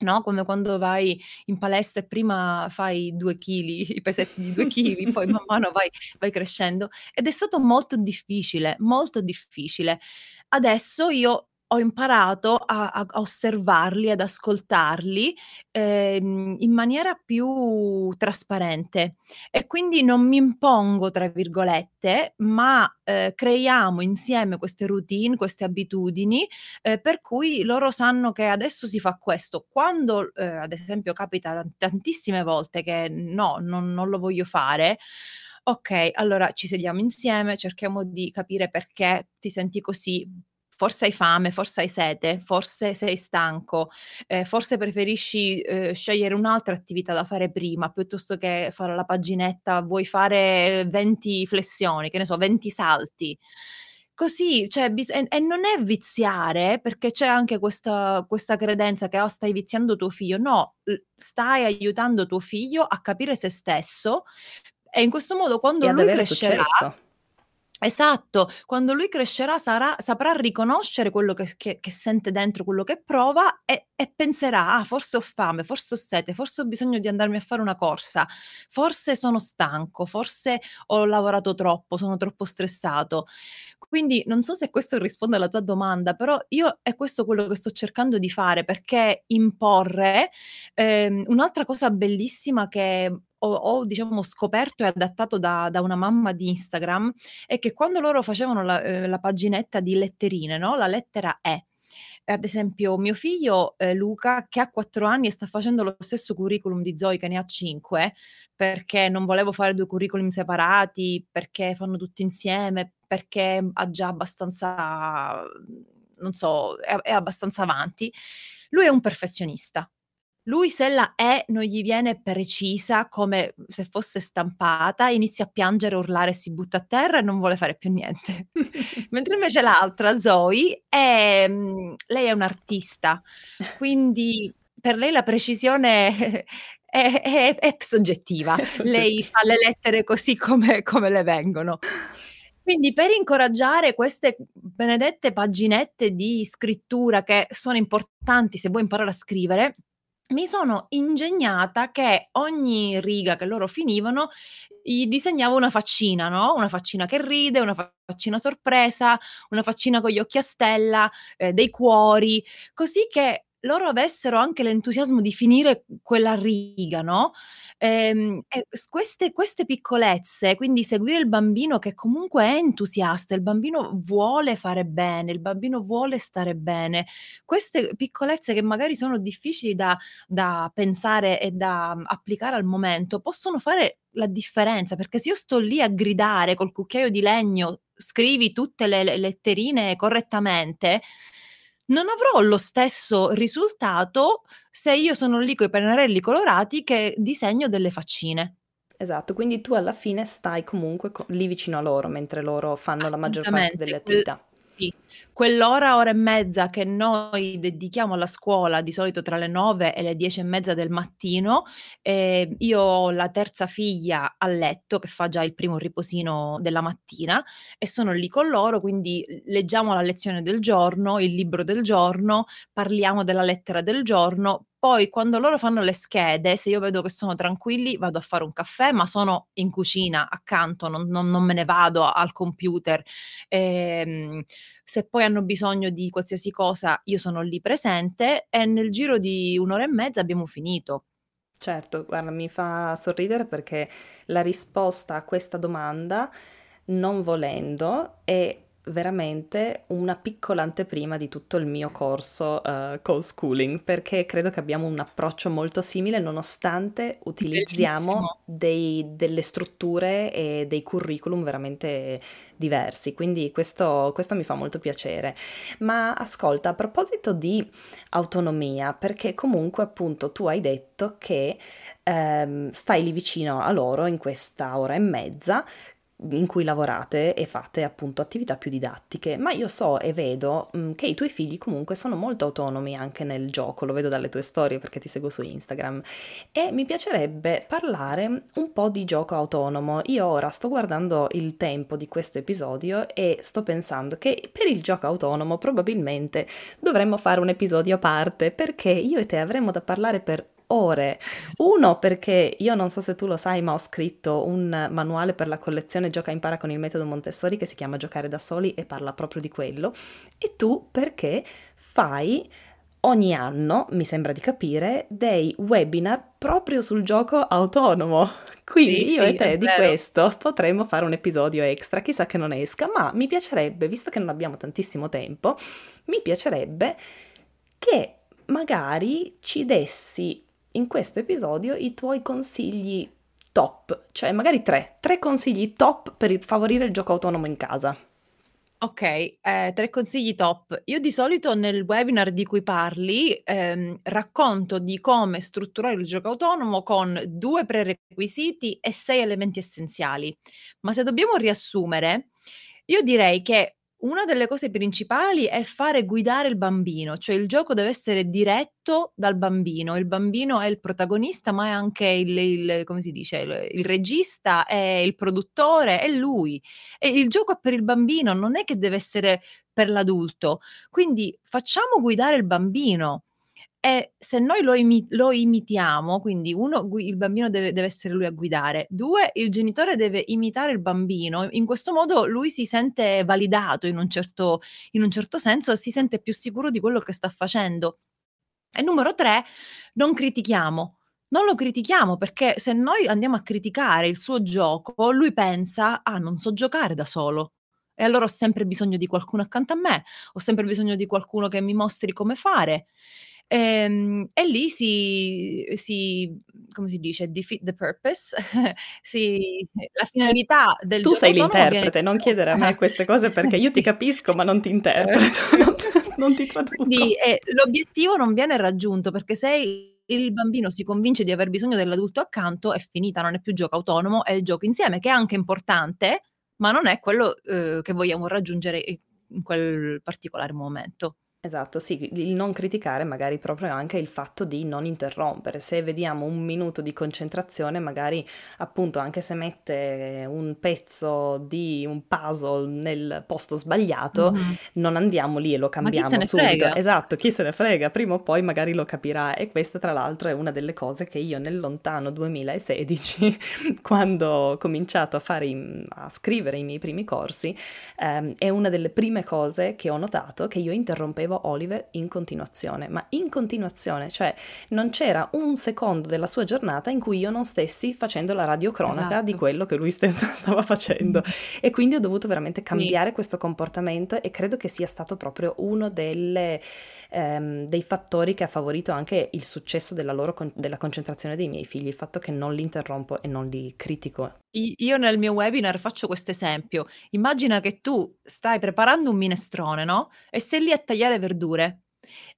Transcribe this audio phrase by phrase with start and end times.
[0.00, 0.22] no?
[0.22, 5.12] Come quando vai in palestra e prima fai due chili, i pesetti di due chili,
[5.12, 6.88] poi man mano vai, vai crescendo.
[7.14, 10.00] Ed è stato molto difficile, molto difficile.
[10.48, 15.34] Adesso io ho imparato a, a osservarli, ad ascoltarli
[15.72, 19.16] ehm, in maniera più trasparente
[19.50, 26.46] e quindi non mi impongo, tra virgolette, ma eh, creiamo insieme queste routine, queste abitudini
[26.82, 29.66] eh, per cui loro sanno che adesso si fa questo.
[29.68, 34.98] Quando, eh, ad esempio, capita tantissime volte che no, non, non lo voglio fare,
[35.64, 40.26] ok, allora ci sediamo insieme, cerchiamo di capire perché ti senti così,
[40.76, 43.90] forse hai fame, forse hai sete, forse sei stanco,
[44.26, 49.80] eh, forse preferisci eh, scegliere un'altra attività da fare prima piuttosto che fare la paginetta,
[49.80, 53.38] vuoi fare 20 flessioni, che ne so, 20 salti.
[54.14, 59.20] Così, cioè, bis- e, e non è viziare, perché c'è anche questa, questa credenza che
[59.20, 60.38] oh, stai viziando tuo figlio.
[60.38, 60.76] No,
[61.14, 64.24] stai aiutando tuo figlio a capire se stesso
[64.90, 66.62] e in questo modo quando e lui crescerà...
[66.62, 67.04] Successo
[67.86, 73.00] Esatto, quando lui crescerà sarà saprà riconoscere quello che che che sente dentro, quello che
[73.00, 77.06] prova e e penserà: "Ah, forse ho fame, forse ho sete, forse ho bisogno di
[77.06, 78.26] andarmi a fare una corsa,
[78.68, 83.26] forse sono stanco, forse ho lavorato troppo, sono troppo stressato".
[83.78, 87.54] Quindi non so se questo risponde alla tua domanda, però io è questo quello che
[87.54, 90.30] sto cercando di fare, perché imporre
[90.74, 93.16] ehm, un'altra cosa bellissima che
[93.46, 97.12] ho, ho, diciamo scoperto e adattato da, da, una mamma di Instagram
[97.46, 100.76] è che quando loro facevano la, eh, la paginetta di letterine, no?
[100.76, 101.66] la lettera E,
[102.24, 106.34] ad esempio mio figlio eh, Luca che ha 4 anni e sta facendo lo stesso
[106.34, 108.14] curriculum di Zoe che ne ha 5
[108.54, 115.40] perché non volevo fare due curriculum separati perché fanno tutti insieme perché ha già abbastanza
[116.18, 118.12] non so è, è abbastanza avanti
[118.70, 119.88] lui è un perfezionista
[120.46, 125.96] lui se la E non gli viene precisa come se fosse stampata, inizia a piangere,
[125.96, 128.48] urlare, si butta a terra e non vuole fare più niente.
[129.10, 133.22] Mentre invece l'altra, Zoe, è, mm, lei è un'artista,
[133.76, 136.44] quindi per lei la precisione
[136.84, 138.56] è, è, è soggettiva.
[138.82, 141.78] Lei fa le lettere così come, come le vengono.
[142.62, 149.12] Quindi per incoraggiare queste benedette paginette di scrittura che sono importanti se vuoi imparare a
[149.12, 149.76] scrivere,
[150.30, 154.28] mi sono ingegnata che ogni riga che loro finivano
[154.82, 156.54] gli disegnavo una faccina, no?
[156.54, 159.18] Una faccina che ride, una faccina sorpresa,
[159.50, 164.62] una faccina con gli occhi a stella, eh, dei cuori, così che loro avessero anche
[164.62, 167.32] l'entusiasmo di finire quella riga, no?
[167.78, 168.42] Ehm,
[168.88, 174.84] queste, queste piccolezze, quindi seguire il bambino che comunque è entusiasta, il bambino vuole fare
[174.84, 177.06] bene, il bambino vuole stare bene,
[177.44, 183.20] queste piccolezze che magari sono difficili da, da pensare e da mm, applicare al momento
[183.20, 187.80] possono fare la differenza, perché se io sto lì a gridare col cucchiaio di legno,
[187.94, 191.02] scrivi tutte le letterine correttamente,
[191.86, 197.68] non avrò lo stesso risultato se io sono lì con i pennarelli colorati che disegno
[197.68, 198.56] delle faccine.
[198.98, 203.16] Esatto, quindi tu alla fine stai comunque lì vicino a loro mentre loro fanno la
[203.16, 204.42] maggior parte delle attività.
[204.78, 204.92] Sì,
[205.32, 210.02] quell'ora, ora e mezza che noi dedichiamo alla scuola, di solito tra le 9 e
[210.02, 211.62] le 10 e mezza del mattino,
[212.02, 216.82] eh, io ho la terza figlia a letto che fa già il primo riposino della
[216.82, 217.42] mattina
[217.78, 222.44] e sono lì con loro, quindi leggiamo la lezione del giorno, il libro del giorno,
[222.70, 227.08] parliamo della lettera del giorno, poi quando loro fanno le schede, se io vedo che
[227.10, 231.42] sono tranquilli, vado a fare un caffè, ma sono in cucina accanto, non, non, non
[231.44, 233.02] me ne vado al computer.
[233.48, 234.42] Ehm,
[234.84, 239.58] se poi hanno bisogno di qualsiasi cosa, io sono lì presente e nel giro di
[239.58, 241.04] un'ora e mezza abbiamo finito.
[241.58, 243.88] Certo, guarda, mi fa sorridere perché
[244.26, 246.30] la risposta a questa domanda,
[246.86, 254.24] non volendo, è veramente una piccola anteprima di tutto il mio corso uh, co-schooling perché
[254.26, 261.42] credo che abbiamo un approccio molto simile nonostante utilizziamo dei, delle strutture e dei curriculum
[261.42, 262.20] veramente
[262.56, 263.12] diversi.
[263.14, 265.34] Quindi questo, questo mi fa molto piacere.
[265.80, 267.68] Ma ascolta a proposito di
[268.10, 271.58] autonomia perché comunque appunto tu hai detto che
[272.02, 275.64] ehm, stai lì vicino a loro in questa ora e mezza
[276.30, 280.78] in cui lavorate e fate appunto attività più didattiche, ma io so e vedo mh,
[280.78, 284.28] mm, che i tuoi figli comunque sono molto autonomi anche nel gioco, lo vedo dalle
[284.28, 286.00] tue storie perché ti seguo su Instagram
[286.52, 290.00] e mi piacerebbe parlare un po' di gioco autonomo.
[290.06, 294.82] Io ora sto guardando il tempo di questo episodio e sto pensando che per il
[294.82, 296.46] gioco autonomo probabilmente
[296.80, 301.18] dovremmo fare un episodio a parte perché io e te avremmo da parlare per ore.
[301.58, 305.48] Uno perché io non so se tu lo sai, ma ho scritto un manuale per
[305.48, 308.84] la collezione Gioca impara con il metodo Montessori che si chiama Giocare da soli e
[308.84, 309.92] parla proprio di quello.
[310.38, 312.48] E tu perché fai
[313.00, 318.30] ogni anno, mi sembra di capire, dei webinar proprio sul gioco autonomo.
[318.64, 322.36] Quindi sì, io sì, e te di questo potremmo fare un episodio extra, chissà che
[322.36, 325.56] non esca, ma mi piacerebbe, visto che non abbiamo tantissimo tempo,
[326.06, 326.96] mi piacerebbe
[327.78, 328.14] che
[328.46, 330.45] magari ci dessi
[330.76, 333.10] in questo episodio i tuoi consigli
[333.50, 337.96] top, cioè magari tre, tre consigli top per favorire il gioco autonomo in casa.
[338.78, 340.82] Ok, eh, tre consigli top.
[340.84, 346.28] Io di solito nel webinar di cui parli ehm, racconto di come strutturare il gioco
[346.28, 350.36] autonomo con due prerequisiti e sei elementi essenziali.
[350.80, 352.28] Ma se dobbiamo riassumere,
[352.84, 357.72] io direi che una delle cose principali è fare guidare il bambino, cioè il gioco
[357.72, 359.96] deve essere diretto dal bambino.
[359.96, 363.84] Il bambino è il protagonista, ma è anche il, il come si dice, il, il
[363.84, 366.62] regista, è il produttore, è lui.
[366.98, 369.40] E il gioco è per il bambino, non è che deve essere
[369.72, 370.60] per l'adulto.
[370.90, 373.24] Quindi facciamo guidare il bambino.
[373.80, 378.26] E se noi lo, imi- lo imitiamo, quindi uno, il bambino deve, deve, essere lui
[378.26, 383.22] a guidare, due, il genitore deve imitare il bambino, in questo modo lui si sente
[383.24, 384.60] validato in un certo,
[384.92, 387.98] in un certo senso e si sente più sicuro di quello che sta facendo.
[388.72, 389.44] E numero tre,
[389.94, 390.98] non critichiamo.
[391.28, 396.18] Non lo critichiamo perché se noi andiamo a criticare il suo gioco, lui pensa, ah,
[396.18, 397.52] non so giocare da solo.
[397.94, 401.48] E allora ho sempre bisogno di qualcuno accanto a me, ho sempre bisogno di qualcuno
[401.48, 402.86] che mi mostri come fare.
[403.48, 406.36] Ehm, e lì si, si,
[406.72, 408.36] come si dice, defeat the purpose,
[409.02, 412.02] si, la finalità del Tu sei l'interprete, viene...
[412.02, 415.74] non chiedere a me queste cose perché io ti capisco ma non ti interpreto, non,
[416.18, 416.84] non ti traduco.
[416.84, 421.76] Quindi eh, l'obiettivo non viene raggiunto perché se il bambino si convince di aver bisogno
[421.76, 425.12] dell'adulto accanto è finita, non è più gioco autonomo, è il gioco insieme che è
[425.12, 426.22] anche importante,
[426.56, 428.82] ma non è quello eh, che vogliamo raggiungere
[429.28, 431.16] in quel particolare momento.
[431.46, 435.60] Esatto, sì, il non criticare magari proprio anche il fatto di non interrompere.
[435.60, 438.26] Se vediamo un minuto di concentrazione, magari
[438.58, 444.52] appunto anche se mette un pezzo di un puzzle nel posto sbagliato, mm-hmm.
[444.74, 446.46] non andiamo lì e lo cambiamo Ma chi subito.
[446.46, 446.74] Frega?
[446.74, 449.34] Esatto, chi se ne frega, prima o poi magari lo capirà.
[449.34, 453.38] E questa tra l'altro è una delle cose che io nel lontano 2016,
[453.82, 457.56] quando ho cominciato a, fare, a scrivere i miei primi corsi,
[457.98, 462.08] ehm, è una delle prime cose che ho notato che io interrompevo seguivo Oliver in
[462.08, 464.34] continuazione, ma in continuazione, cioè
[464.68, 469.06] non c'era un secondo della sua giornata in cui io non stessi facendo la radiocronaca
[469.06, 469.24] esatto.
[469.24, 471.22] di quello che lui stesso stava facendo
[471.60, 473.14] e quindi ho dovuto veramente cambiare sì.
[473.14, 476.60] questo comportamento e credo che sia stato proprio uno delle,
[477.10, 481.48] ehm, dei fattori che ha favorito anche il successo della, loro con- della concentrazione dei
[481.48, 484.38] miei figli, il fatto che non li interrompo e non li critico.
[484.50, 486.86] Io nel mio webinar faccio questo esempio.
[487.10, 490.08] Immagina che tu stai preparando un minestrone, no?
[490.30, 491.82] E sei lì a tagliare verdure.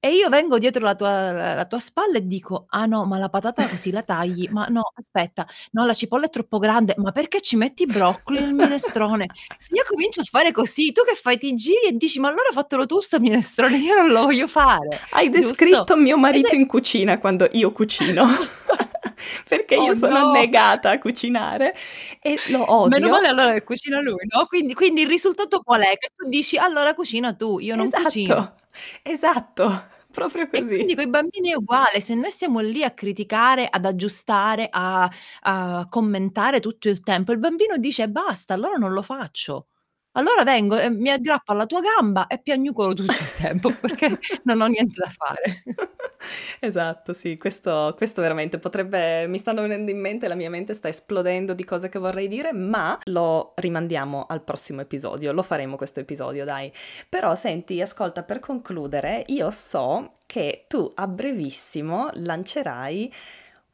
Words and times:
E 0.00 0.10
io 0.10 0.28
vengo 0.28 0.58
dietro 0.58 0.84
la 0.84 0.94
tua 0.94 1.32
la 1.54 1.64
tua 1.66 1.78
spalla 1.78 2.18
e 2.18 2.26
dico: 2.26 2.66
"Ah 2.70 2.86
no, 2.86 3.04
ma 3.04 3.18
la 3.18 3.28
patata 3.28 3.68
così 3.68 3.90
la 3.90 4.02
tagli, 4.02 4.48
ma 4.50 4.66
no, 4.66 4.92
aspetta, 4.94 5.46
no 5.72 5.84
la 5.84 5.94
cipolla 5.94 6.26
è 6.26 6.30
troppo 6.30 6.58
grande, 6.58 6.94
ma 6.98 7.12
perché 7.12 7.40
ci 7.40 7.56
metti 7.56 7.82
i 7.82 7.86
broccoli 7.86 8.40
nel 8.40 8.54
minestrone?" 8.54 9.26
Se 9.56 9.74
io 9.74 9.84
comincio 9.86 10.20
a 10.20 10.24
fare 10.24 10.52
così, 10.52 10.92
tu 10.92 11.02
che 11.04 11.14
fai? 11.14 11.38
Ti 11.38 11.54
giri 11.54 11.86
e 11.88 11.92
dici: 11.96 12.20
"Ma 12.20 12.28
allora 12.28 12.50
fatelo 12.52 12.86
tu 12.86 13.00
'sto 13.00 13.20
minestrone, 13.20 13.76
io 13.76 13.96
non 13.96 14.08
lo 14.08 14.22
voglio 14.22 14.46
fare." 14.48 15.00
Hai 15.10 15.28
descritto 15.28 15.76
giusto? 15.76 15.96
mio 15.96 16.18
marito 16.18 16.48
è 16.48 16.54
in 16.54 16.66
cucina 16.66 17.18
quando 17.18 17.48
io 17.52 17.72
cucino. 17.72 18.26
perché 19.48 19.74
io 19.74 19.92
oh, 19.92 19.94
sono 19.94 20.18
no. 20.18 20.32
negata 20.32 20.90
a 20.90 20.98
cucinare 20.98 21.74
e 22.20 22.38
lo 22.48 22.72
odio. 22.72 22.98
Meno 22.98 23.10
male 23.10 23.28
allora 23.28 23.52
che 23.52 23.64
cucina 23.64 24.00
lui, 24.00 24.26
no? 24.28 24.46
Quindi, 24.46 24.74
quindi, 24.74 25.02
il 25.02 25.08
risultato 25.08 25.60
qual 25.60 25.82
è? 25.82 25.96
Che 25.96 26.10
tu 26.16 26.28
dici 26.28 26.56
allora 26.56 26.94
cucina 26.94 27.34
tu, 27.34 27.58
io 27.58 27.74
non 27.74 27.86
esatto, 27.86 28.04
cucino. 28.04 28.54
Esatto, 29.02 29.64
proprio 30.10 30.46
così. 30.48 30.62
E 30.62 30.74
quindi 30.76 30.94
con 30.94 31.04
i 31.04 31.08
bambini 31.08 31.50
è 31.50 31.54
uguale, 31.54 32.00
se 32.00 32.14
noi 32.14 32.30
stiamo 32.30 32.60
lì 32.60 32.82
a 32.84 32.90
criticare, 32.92 33.66
ad 33.70 33.84
aggiustare, 33.84 34.68
a, 34.70 35.08
a 35.42 35.86
commentare 35.88 36.60
tutto 36.60 36.88
il 36.88 37.00
tempo, 37.00 37.32
il 37.32 37.38
bambino 37.38 37.76
dice 37.76 38.08
basta, 38.08 38.54
allora 38.54 38.76
non 38.76 38.92
lo 38.92 39.02
faccio. 39.02 39.68
Allora 40.18 40.42
vengo 40.42 40.76
e 40.76 40.90
mi 40.90 41.10
aggrappo 41.10 41.52
alla 41.52 41.64
tua 41.64 41.80
gamba 41.80 42.26
e 42.26 42.40
piagnucolo 42.40 42.92
tutto 42.92 43.12
il 43.12 43.32
tempo 43.34 43.70
perché 43.80 44.18
non 44.42 44.60
ho 44.60 44.66
niente 44.66 45.00
da 45.00 45.08
fare. 45.08 45.62
Esatto, 46.60 47.12
sì, 47.12 47.36
questo, 47.36 47.94
questo 47.96 48.20
veramente 48.20 48.58
potrebbe, 48.58 49.26
mi 49.28 49.38
stanno 49.38 49.62
venendo 49.62 49.92
in 49.92 50.00
mente, 50.00 50.26
la 50.26 50.34
mia 50.34 50.50
mente 50.50 50.74
sta 50.74 50.88
esplodendo 50.88 51.54
di 51.54 51.64
cose 51.64 51.88
che 51.88 52.00
vorrei 52.00 52.26
dire, 52.26 52.52
ma 52.52 52.98
lo 53.04 53.52
rimandiamo 53.56 54.26
al 54.28 54.42
prossimo 54.42 54.80
episodio, 54.80 55.32
lo 55.32 55.42
faremo 55.42 55.76
questo 55.76 56.00
episodio, 56.00 56.44
dai. 56.44 56.72
Però 57.08 57.34
senti, 57.36 57.80
ascolta, 57.80 58.24
per 58.24 58.40
concludere, 58.40 59.22
io 59.26 59.50
so 59.52 60.16
che 60.26 60.64
tu 60.66 60.90
a 60.96 61.06
brevissimo 61.06 62.10
lancerai 62.14 63.12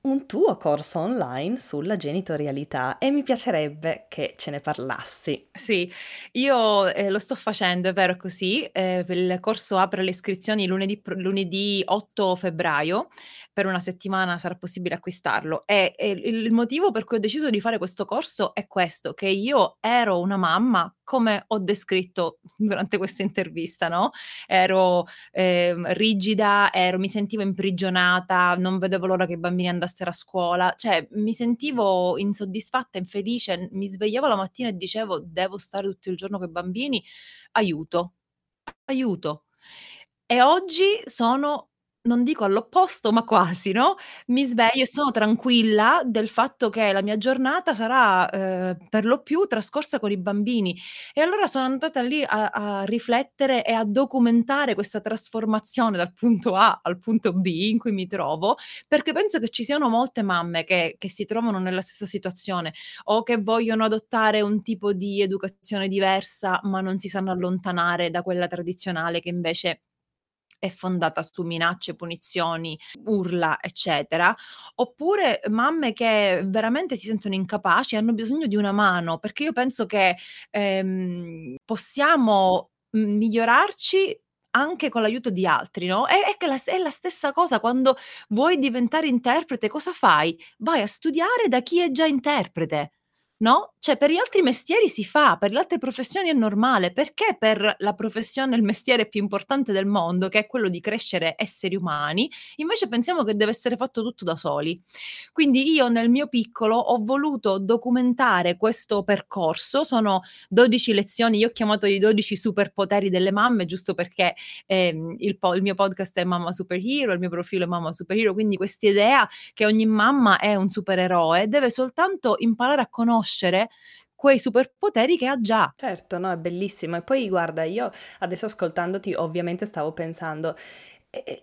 un 0.04 0.26
tuo 0.26 0.56
corso 0.58 0.98
online 0.98 1.56
sulla 1.56 1.96
genitorialità 1.96 2.98
e 2.98 3.10
mi 3.10 3.22
piacerebbe 3.22 4.04
che 4.08 4.34
ce 4.36 4.50
ne 4.50 4.60
parlassi. 4.60 5.48
Sì, 5.52 5.90
io 6.32 6.86
eh, 6.92 7.08
lo 7.08 7.18
sto 7.18 7.34
facendo, 7.34 7.88
è 7.88 7.92
vero 7.94 8.16
così. 8.16 8.64
Eh, 8.64 9.04
il 9.08 9.38
corso 9.40 9.78
apre 9.78 10.02
le 10.02 10.10
iscrizioni 10.10 10.66
lunedì, 10.66 11.00
lunedì 11.16 11.82
8 11.86 12.36
febbraio, 12.36 13.08
per 13.52 13.64
una 13.64 13.80
settimana 13.80 14.36
sarà 14.38 14.56
possibile 14.56 14.96
acquistarlo. 14.96 15.66
E, 15.66 15.94
e 15.96 16.10
il 16.10 16.52
motivo 16.52 16.90
per 16.90 17.04
cui 17.04 17.16
ho 17.16 17.20
deciso 17.20 17.48
di 17.48 17.60
fare 17.60 17.78
questo 17.78 18.04
corso 18.04 18.54
è 18.54 18.66
questo, 18.66 19.14
che 19.14 19.28
io 19.28 19.78
ero 19.80 20.20
una 20.20 20.36
mamma, 20.36 20.94
come 21.04 21.44
ho 21.48 21.58
descritto 21.58 22.38
durante 22.56 22.96
questa 22.98 23.22
intervista, 23.22 23.88
no? 23.88 24.10
Ero 24.46 25.06
eh, 25.30 25.74
rigida, 25.94 26.72
ero, 26.72 26.98
mi 26.98 27.08
sentivo 27.08 27.42
imprigionata, 27.42 28.56
non 28.56 28.78
vedevo 28.78 29.06
l'ora 29.06 29.26
che 29.26 29.34
i 29.34 29.38
bambini 29.38 29.68
andassero 29.68 30.10
a 30.10 30.12
scuola, 30.14 30.74
cioè 30.76 31.06
mi 31.12 31.32
sentivo 31.32 32.18
insoddisfatta, 32.18 32.98
infelice, 32.98 33.68
mi 33.72 33.86
svegliavo 33.86 34.26
la 34.26 34.36
mattina 34.36 34.70
e 34.70 34.76
dicevo 34.76 35.20
devo 35.20 35.58
stare 35.58 35.88
tutto 35.88 36.10
il 36.10 36.16
giorno 36.16 36.38
con 36.38 36.48
i 36.48 36.50
bambini, 36.50 37.04
aiuto, 37.52 38.14
aiuto. 38.86 39.44
E 40.26 40.42
oggi 40.42 41.02
sono 41.04 41.73
non 42.06 42.22
dico 42.22 42.44
all'opposto, 42.44 43.12
ma 43.12 43.24
quasi, 43.24 43.72
no, 43.72 43.94
mi 44.26 44.44
sveglio 44.44 44.82
e 44.82 44.86
sono 44.86 45.10
tranquilla 45.10 46.02
del 46.04 46.28
fatto 46.28 46.68
che 46.68 46.92
la 46.92 47.00
mia 47.02 47.16
giornata 47.16 47.74
sarà, 47.74 48.28
ehm, 48.30 48.76
per 48.90 49.06
lo 49.06 49.22
più 49.22 49.46
trascorsa 49.46 49.98
con 49.98 50.10
i 50.10 50.18
bambini. 50.18 50.76
E 51.14 51.22
allora 51.22 51.46
sono 51.46 51.64
andata 51.64 52.02
lì 52.02 52.22
a 52.22 52.50
a 52.52 52.84
riflettere 52.84 53.64
e 53.64 53.72
a 53.72 53.84
documentare 53.84 54.74
questa 54.74 55.00
trasformazione 55.00 55.96
dal 55.96 56.12
punto 56.12 56.54
A 56.56 56.80
al 56.82 56.98
punto 56.98 57.32
B 57.32 57.46
in 57.46 57.78
cui 57.78 57.92
mi 57.92 58.06
trovo, 58.06 58.56
perché 58.86 59.12
penso 59.12 59.38
che 59.38 59.48
ci 59.48 59.64
siano 59.64 59.88
molte 59.88 60.22
mamme 60.22 60.64
che 60.64 60.96
che 60.98 61.08
si 61.08 61.24
trovano 61.24 61.58
nella 61.58 61.80
stessa 61.80 62.04
situazione 62.06 62.72
o 63.04 63.22
che 63.22 63.38
vogliono 63.40 63.84
adottare 63.84 64.40
un 64.42 64.62
tipo 64.62 64.92
di 64.92 65.22
educazione 65.22 65.88
diversa, 65.88 66.60
ma 66.64 66.80
non 66.82 66.98
si 66.98 67.08
sanno 67.08 67.30
allontanare 67.32 68.10
da 68.10 68.22
quella 68.22 68.46
tradizionale 68.46 69.20
che 69.20 69.28
invece 69.30 69.80
è 70.64 70.70
fondata 70.70 71.22
su 71.22 71.42
minacce, 71.42 71.94
punizioni, 71.94 72.78
urla, 73.04 73.58
eccetera, 73.60 74.34
oppure 74.76 75.40
mamme 75.50 75.92
che 75.92 76.42
veramente 76.46 76.96
si 76.96 77.06
sentono 77.06 77.34
incapaci 77.34 77.94
e 77.94 77.98
hanno 77.98 78.14
bisogno 78.14 78.46
di 78.46 78.56
una 78.56 78.72
mano, 78.72 79.18
perché 79.18 79.44
io 79.44 79.52
penso 79.52 79.84
che 79.86 80.16
ehm, 80.50 81.56
possiamo 81.64 82.70
migliorarci 82.92 84.18
anche 84.56 84.88
con 84.88 85.02
l'aiuto 85.02 85.30
di 85.30 85.46
altri, 85.46 85.86
no? 85.86 86.06
È, 86.06 86.14
è, 86.38 86.46
la, 86.46 86.58
è 86.64 86.78
la 86.78 86.90
stessa 86.90 87.32
cosa 87.32 87.60
quando 87.60 87.96
vuoi 88.28 88.56
diventare 88.58 89.06
interprete, 89.08 89.68
cosa 89.68 89.92
fai? 89.92 90.38
Vai 90.58 90.80
a 90.80 90.86
studiare 90.86 91.48
da 91.48 91.60
chi 91.60 91.80
è 91.80 91.90
già 91.90 92.06
interprete 92.06 92.92
No, 93.38 93.74
cioè 93.80 93.96
per 93.96 94.10
gli 94.10 94.16
altri 94.16 94.42
mestieri 94.42 94.88
si 94.88 95.04
fa, 95.04 95.36
per 95.36 95.50
le 95.50 95.58
altre 95.58 95.78
professioni 95.78 96.28
è 96.28 96.32
normale, 96.32 96.92
perché 96.92 97.36
per 97.36 97.74
la 97.78 97.92
professione, 97.92 98.54
il 98.54 98.62
mestiere 98.62 99.08
più 99.08 99.20
importante 99.20 99.72
del 99.72 99.86
mondo, 99.86 100.28
che 100.28 100.38
è 100.38 100.46
quello 100.46 100.68
di 100.68 100.80
crescere 100.80 101.34
esseri 101.36 101.74
umani, 101.74 102.30
invece 102.56 102.86
pensiamo 102.86 103.24
che 103.24 103.34
deve 103.34 103.50
essere 103.50 103.76
fatto 103.76 104.02
tutto 104.02 104.24
da 104.24 104.36
soli. 104.36 104.80
Quindi 105.32 105.68
io 105.72 105.88
nel 105.88 106.08
mio 106.10 106.28
piccolo 106.28 106.76
ho 106.76 107.02
voluto 107.04 107.58
documentare 107.58 108.56
questo 108.56 109.02
percorso, 109.02 109.82
sono 109.82 110.20
12 110.48 110.94
lezioni, 110.94 111.38
io 111.38 111.48
ho 111.48 111.50
chiamato 111.52 111.86
i 111.86 111.98
12 111.98 112.36
superpoteri 112.36 113.10
delle 113.10 113.32
mamme, 113.32 113.66
giusto 113.66 113.94
perché 113.94 114.34
ehm, 114.66 115.16
il, 115.18 115.38
po- 115.38 115.54
il 115.54 115.62
mio 115.62 115.74
podcast 115.74 116.16
è 116.18 116.24
Mamma 116.24 116.52
Superhero, 116.52 117.12
il 117.12 117.18
mio 117.18 117.30
profilo 117.30 117.64
è 117.64 117.66
Mamma 117.66 117.92
Superhero, 117.92 118.32
quindi 118.32 118.56
questa 118.56 118.86
idea 118.86 119.28
che 119.52 119.66
ogni 119.66 119.86
mamma 119.86 120.38
è 120.38 120.54
un 120.54 120.68
supereroe 120.70 121.48
deve 121.48 121.68
soltanto 121.68 122.36
imparare 122.38 122.80
a 122.80 122.88
conoscere 122.88 123.32
conoscere 123.34 123.68
quei 124.14 124.38
superpoteri 124.38 125.16
che 125.16 125.26
ha 125.26 125.38
già. 125.40 125.72
Certo, 125.76 126.18
no, 126.18 126.30
è 126.32 126.36
bellissimo. 126.36 126.96
E 126.96 127.02
poi 127.02 127.28
guarda, 127.28 127.64
io 127.64 127.90
adesso 128.20 128.46
ascoltandoti 128.46 129.12
ovviamente 129.14 129.66
stavo 129.66 129.92
pensando 129.92 130.56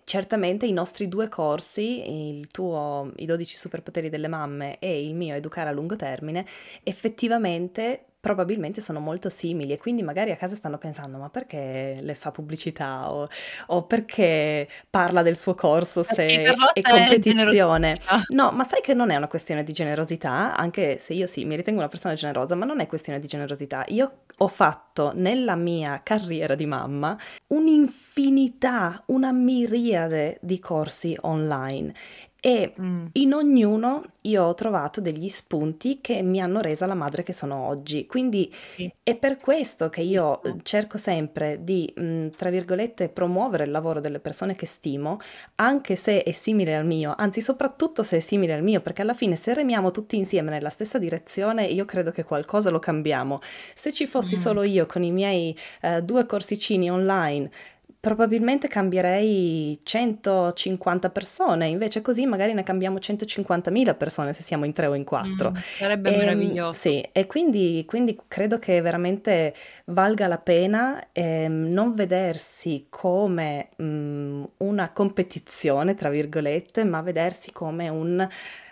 certamente 0.04 0.66
i 0.66 0.72
nostri 0.72 1.08
due 1.08 1.28
corsi, 1.28 2.36
il 2.38 2.46
tuo 2.48 3.10
I 3.16 3.24
12 3.24 3.56
superpoteri 3.56 4.10
delle 4.10 4.28
mamme 4.28 4.78
e 4.78 5.02
il 5.06 5.14
mio 5.14 5.34
Educare 5.34 5.70
a 5.70 5.72
lungo 5.72 5.96
termine, 5.96 6.44
effettivamente 6.82 8.11
probabilmente 8.22 8.80
sono 8.80 9.00
molto 9.00 9.28
simili 9.28 9.72
e 9.72 9.78
quindi 9.78 10.00
magari 10.04 10.30
a 10.30 10.36
casa 10.36 10.54
stanno 10.54 10.78
pensando 10.78 11.18
ma 11.18 11.28
perché 11.28 11.98
le 12.00 12.14
fa 12.14 12.30
pubblicità 12.30 13.12
o, 13.12 13.26
o 13.66 13.82
perché 13.82 14.68
parla 14.88 15.22
del 15.22 15.36
suo 15.36 15.54
corso 15.54 16.04
se 16.04 16.54
è 16.72 16.82
competizione. 16.82 17.98
No, 18.28 18.52
ma 18.52 18.62
sai 18.62 18.80
che 18.80 18.94
non 18.94 19.10
è 19.10 19.16
una 19.16 19.26
questione 19.26 19.64
di 19.64 19.72
generosità, 19.72 20.54
anche 20.54 21.00
se 21.00 21.14
io 21.14 21.26
sì, 21.26 21.44
mi 21.44 21.56
ritengo 21.56 21.80
una 21.80 21.88
persona 21.88 22.14
generosa, 22.14 22.54
ma 22.54 22.64
non 22.64 22.78
è 22.78 22.86
questione 22.86 23.18
di 23.18 23.26
generosità. 23.26 23.84
Io 23.88 24.18
ho 24.36 24.48
fatto 24.48 25.10
nella 25.16 25.56
mia 25.56 26.00
carriera 26.04 26.54
di 26.54 26.64
mamma 26.64 27.18
un'infinità, 27.48 29.02
una 29.06 29.32
miriade 29.32 30.38
di 30.40 30.60
corsi 30.60 31.18
online 31.22 31.92
e 32.44 32.74
mm. 32.80 33.06
in 33.12 33.34
ognuno 33.34 34.02
io 34.22 34.42
ho 34.42 34.54
trovato 34.54 35.00
degli 35.00 35.28
spunti 35.28 36.00
che 36.00 36.22
mi 36.22 36.40
hanno 36.40 36.60
resa 36.60 36.86
la 36.86 36.96
madre 36.96 37.22
che 37.22 37.32
sono 37.32 37.68
oggi. 37.68 38.04
Quindi 38.06 38.52
sì. 38.74 38.92
è 39.00 39.14
per 39.14 39.36
questo 39.36 39.88
che 39.88 40.00
io 40.00 40.40
cerco 40.64 40.98
sempre 40.98 41.62
di, 41.62 41.92
mh, 41.94 42.02
mm, 42.02 42.28
tra 42.30 42.50
virgolette, 42.50 43.10
promuovere 43.10 43.62
il 43.62 43.70
lavoro 43.70 44.00
delle 44.00 44.18
persone 44.18 44.56
che 44.56 44.66
stimo, 44.66 45.20
anche 45.56 45.94
se 45.94 46.24
è 46.24 46.32
simile 46.32 46.74
al 46.74 46.84
mio, 46.84 47.14
anzi 47.16 47.40
soprattutto 47.40 48.02
se 48.02 48.16
è 48.16 48.20
simile 48.20 48.54
al 48.54 48.64
mio, 48.64 48.80
perché 48.80 49.02
alla 49.02 49.14
fine 49.14 49.36
se 49.36 49.54
remiamo 49.54 49.92
tutti 49.92 50.16
insieme 50.16 50.50
nella 50.50 50.70
stessa 50.70 50.98
direzione, 50.98 51.66
io 51.66 51.84
credo 51.84 52.10
che 52.10 52.24
qualcosa 52.24 52.70
lo 52.70 52.80
cambiamo. 52.80 53.38
Se 53.72 53.92
ci 53.92 54.08
fossi 54.08 54.36
mm. 54.36 54.40
solo 54.40 54.64
io 54.64 54.84
con 54.86 55.04
i 55.04 55.12
miei 55.12 55.56
uh, 55.82 56.00
due 56.00 56.26
corsicini 56.26 56.90
online, 56.90 57.48
probabilmente 58.02 58.66
cambierei 58.66 59.78
150 59.80 61.10
persone, 61.10 61.68
invece 61.68 62.02
così 62.02 62.26
magari 62.26 62.52
ne 62.52 62.64
cambiamo 62.64 62.98
150.000 62.98 63.94
persone 63.94 64.32
se 64.32 64.42
siamo 64.42 64.64
in 64.64 64.72
tre 64.72 64.86
o 64.86 64.96
in 64.96 65.04
quattro. 65.04 65.52
Mm, 65.52 65.54
sarebbe 65.78 66.10
e, 66.10 66.12
ehm, 66.12 66.18
meraviglioso. 66.18 66.80
Sì, 66.80 67.00
e 67.12 67.26
quindi, 67.28 67.84
quindi, 67.86 68.18
credo 68.26 68.58
che 68.58 68.80
veramente 68.80 69.54
valga 69.84 70.26
la 70.26 70.38
pena 70.38 71.12
eh, 71.12 71.46
non 71.46 71.94
vedersi 71.94 72.86
come 72.90 73.68
mh, 73.76 73.84
mm, 73.84 74.44
una 74.56 74.90
competizione, 74.90 75.94
tra 75.94 76.10
virgolette, 76.10 76.82
ma 76.82 77.02
vedersi 77.02 77.52
come 77.52 77.88
un, 77.88 78.18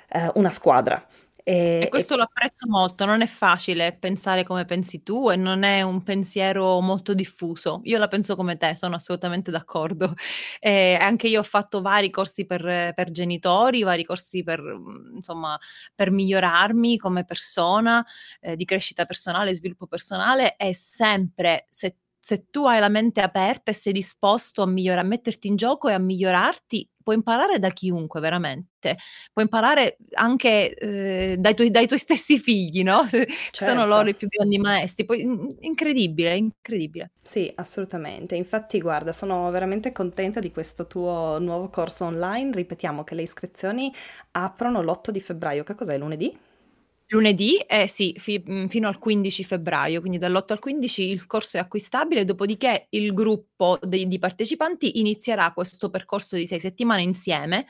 eh, 0.09 0.31
una 0.35 0.51
squadra. 0.51 1.07
E, 1.51 1.81
e 1.83 1.89
questo 1.89 2.15
e... 2.15 2.17
lo 2.19 2.23
apprezzo 2.23 2.69
molto, 2.69 3.05
non 3.05 3.23
è 3.23 3.27
facile 3.27 3.93
pensare 3.93 4.45
come 4.45 4.65
pensi 4.65 5.03
tu 5.03 5.31
e 5.31 5.37
non 5.37 5.65
è 5.65 5.83
un 5.83 6.05
pensiero 6.05 6.81
molto 6.81 7.13
diffuso. 7.13 7.81
Io 7.85 7.99
la 7.99 8.07
penso 8.07 8.37
come 8.37 8.57
te, 8.57 8.77
sono 8.77 8.95
assolutamente 8.95 9.51
d'accordo. 9.51 10.15
E 10.63 10.97
anche 11.01 11.27
io 11.27 11.41
ho 11.41 11.43
fatto 11.43 11.81
vari 11.81 12.11
corsi 12.11 12.45
per, 12.45 12.93
per 12.95 13.11
genitori, 13.11 13.83
vari 13.83 14.05
corsi 14.05 14.43
per, 14.43 14.63
insomma, 15.15 15.59
per 15.95 16.11
migliorarmi 16.11 16.99
come 16.99 17.25
persona, 17.25 18.05
eh, 18.41 18.57
di 18.57 18.65
crescita 18.65 19.07
personale, 19.07 19.55
sviluppo 19.55 19.87
personale 19.87 20.57
e 20.57 20.75
sempre 20.75 21.67
se 21.71 21.97
se 22.23 22.51
tu 22.51 22.67
hai 22.67 22.79
la 22.79 22.91
mente 22.91 23.23
aperta 23.23 23.71
e 23.71 23.75
sei 23.75 23.95
disposto 23.95 24.61
a, 24.61 24.67
migliora- 24.67 25.01
a 25.01 25.05
metterti 25.05 25.49
in 25.49 25.57
gioco 25.57 25.89
e 25.89 25.95
a 25.95 25.99
migliorarti, 25.99 26.89
puoi 27.11 27.17
imparare 27.17 27.59
da 27.59 27.71
chiunque 27.71 28.21
veramente, 28.21 28.97
puoi 29.33 29.45
imparare 29.47 29.97
anche 30.13 30.75
eh, 30.75 31.37
dai, 31.37 31.55
tuoi, 31.55 31.71
dai, 31.71 31.87
tuoi, 31.87 31.99
stessi 31.99 32.39
figli, 32.39 32.83
no? 32.83 33.05
Certo. 33.09 33.35
Sono 33.53 33.85
loro 33.87 34.09
i 34.09 34.15
più 34.15 34.29
grandi 34.29 34.59
maestri, 34.59 35.05
poi, 35.05 35.57
incredibile, 35.61 36.37
incredibile. 36.37 37.11
Sì, 37.23 37.51
assolutamente. 37.57 38.37
Infatti, 38.37 38.81
guarda, 38.81 39.13
sono 39.13 39.51
veramente 39.51 39.93
contenta 39.93 40.41
di 40.41 40.53
questo 40.53 40.87
tuo 40.87 41.39
nuovo 41.41 41.69
corso 41.69 42.05
online. 42.05 42.53
Ripetiamo 42.53 43.03
che 43.05 43.15
le 43.15 43.23
iscrizioni 43.23 43.93
aprono 44.33 44.83
l'8 44.83 45.11
di 45.11 45.21
febbraio, 45.21 45.65
che 45.65 45.75
cos'è 45.75 45.99
lunedì? 45.99 46.37
Lunedì, 47.13 47.57
eh 47.57 47.89
sì, 47.89 48.15
fi- 48.19 48.41
mm, 48.49 48.67
fino 48.67 48.87
al 48.87 48.99
15 48.99 49.43
febbraio, 49.43 49.99
quindi 50.01 50.17
dall'8 50.19 50.53
al 50.53 50.61
15 50.61 51.03
il 51.09 51.27
corso 51.27 51.57
è 51.57 51.61
acquistabile, 51.61 52.25
dopodiché 52.25 52.87
il 52.91 53.13
gruppo 53.13 53.79
de- 53.83 54.07
di 54.07 54.19
partecipanti 54.21 55.01
inizierà 55.01 55.53
questo 55.53 55.91
percorso 55.91 56.37
di 56.37 56.47
sei 56.47 56.61
settimane 56.61 57.03
insieme 57.03 57.67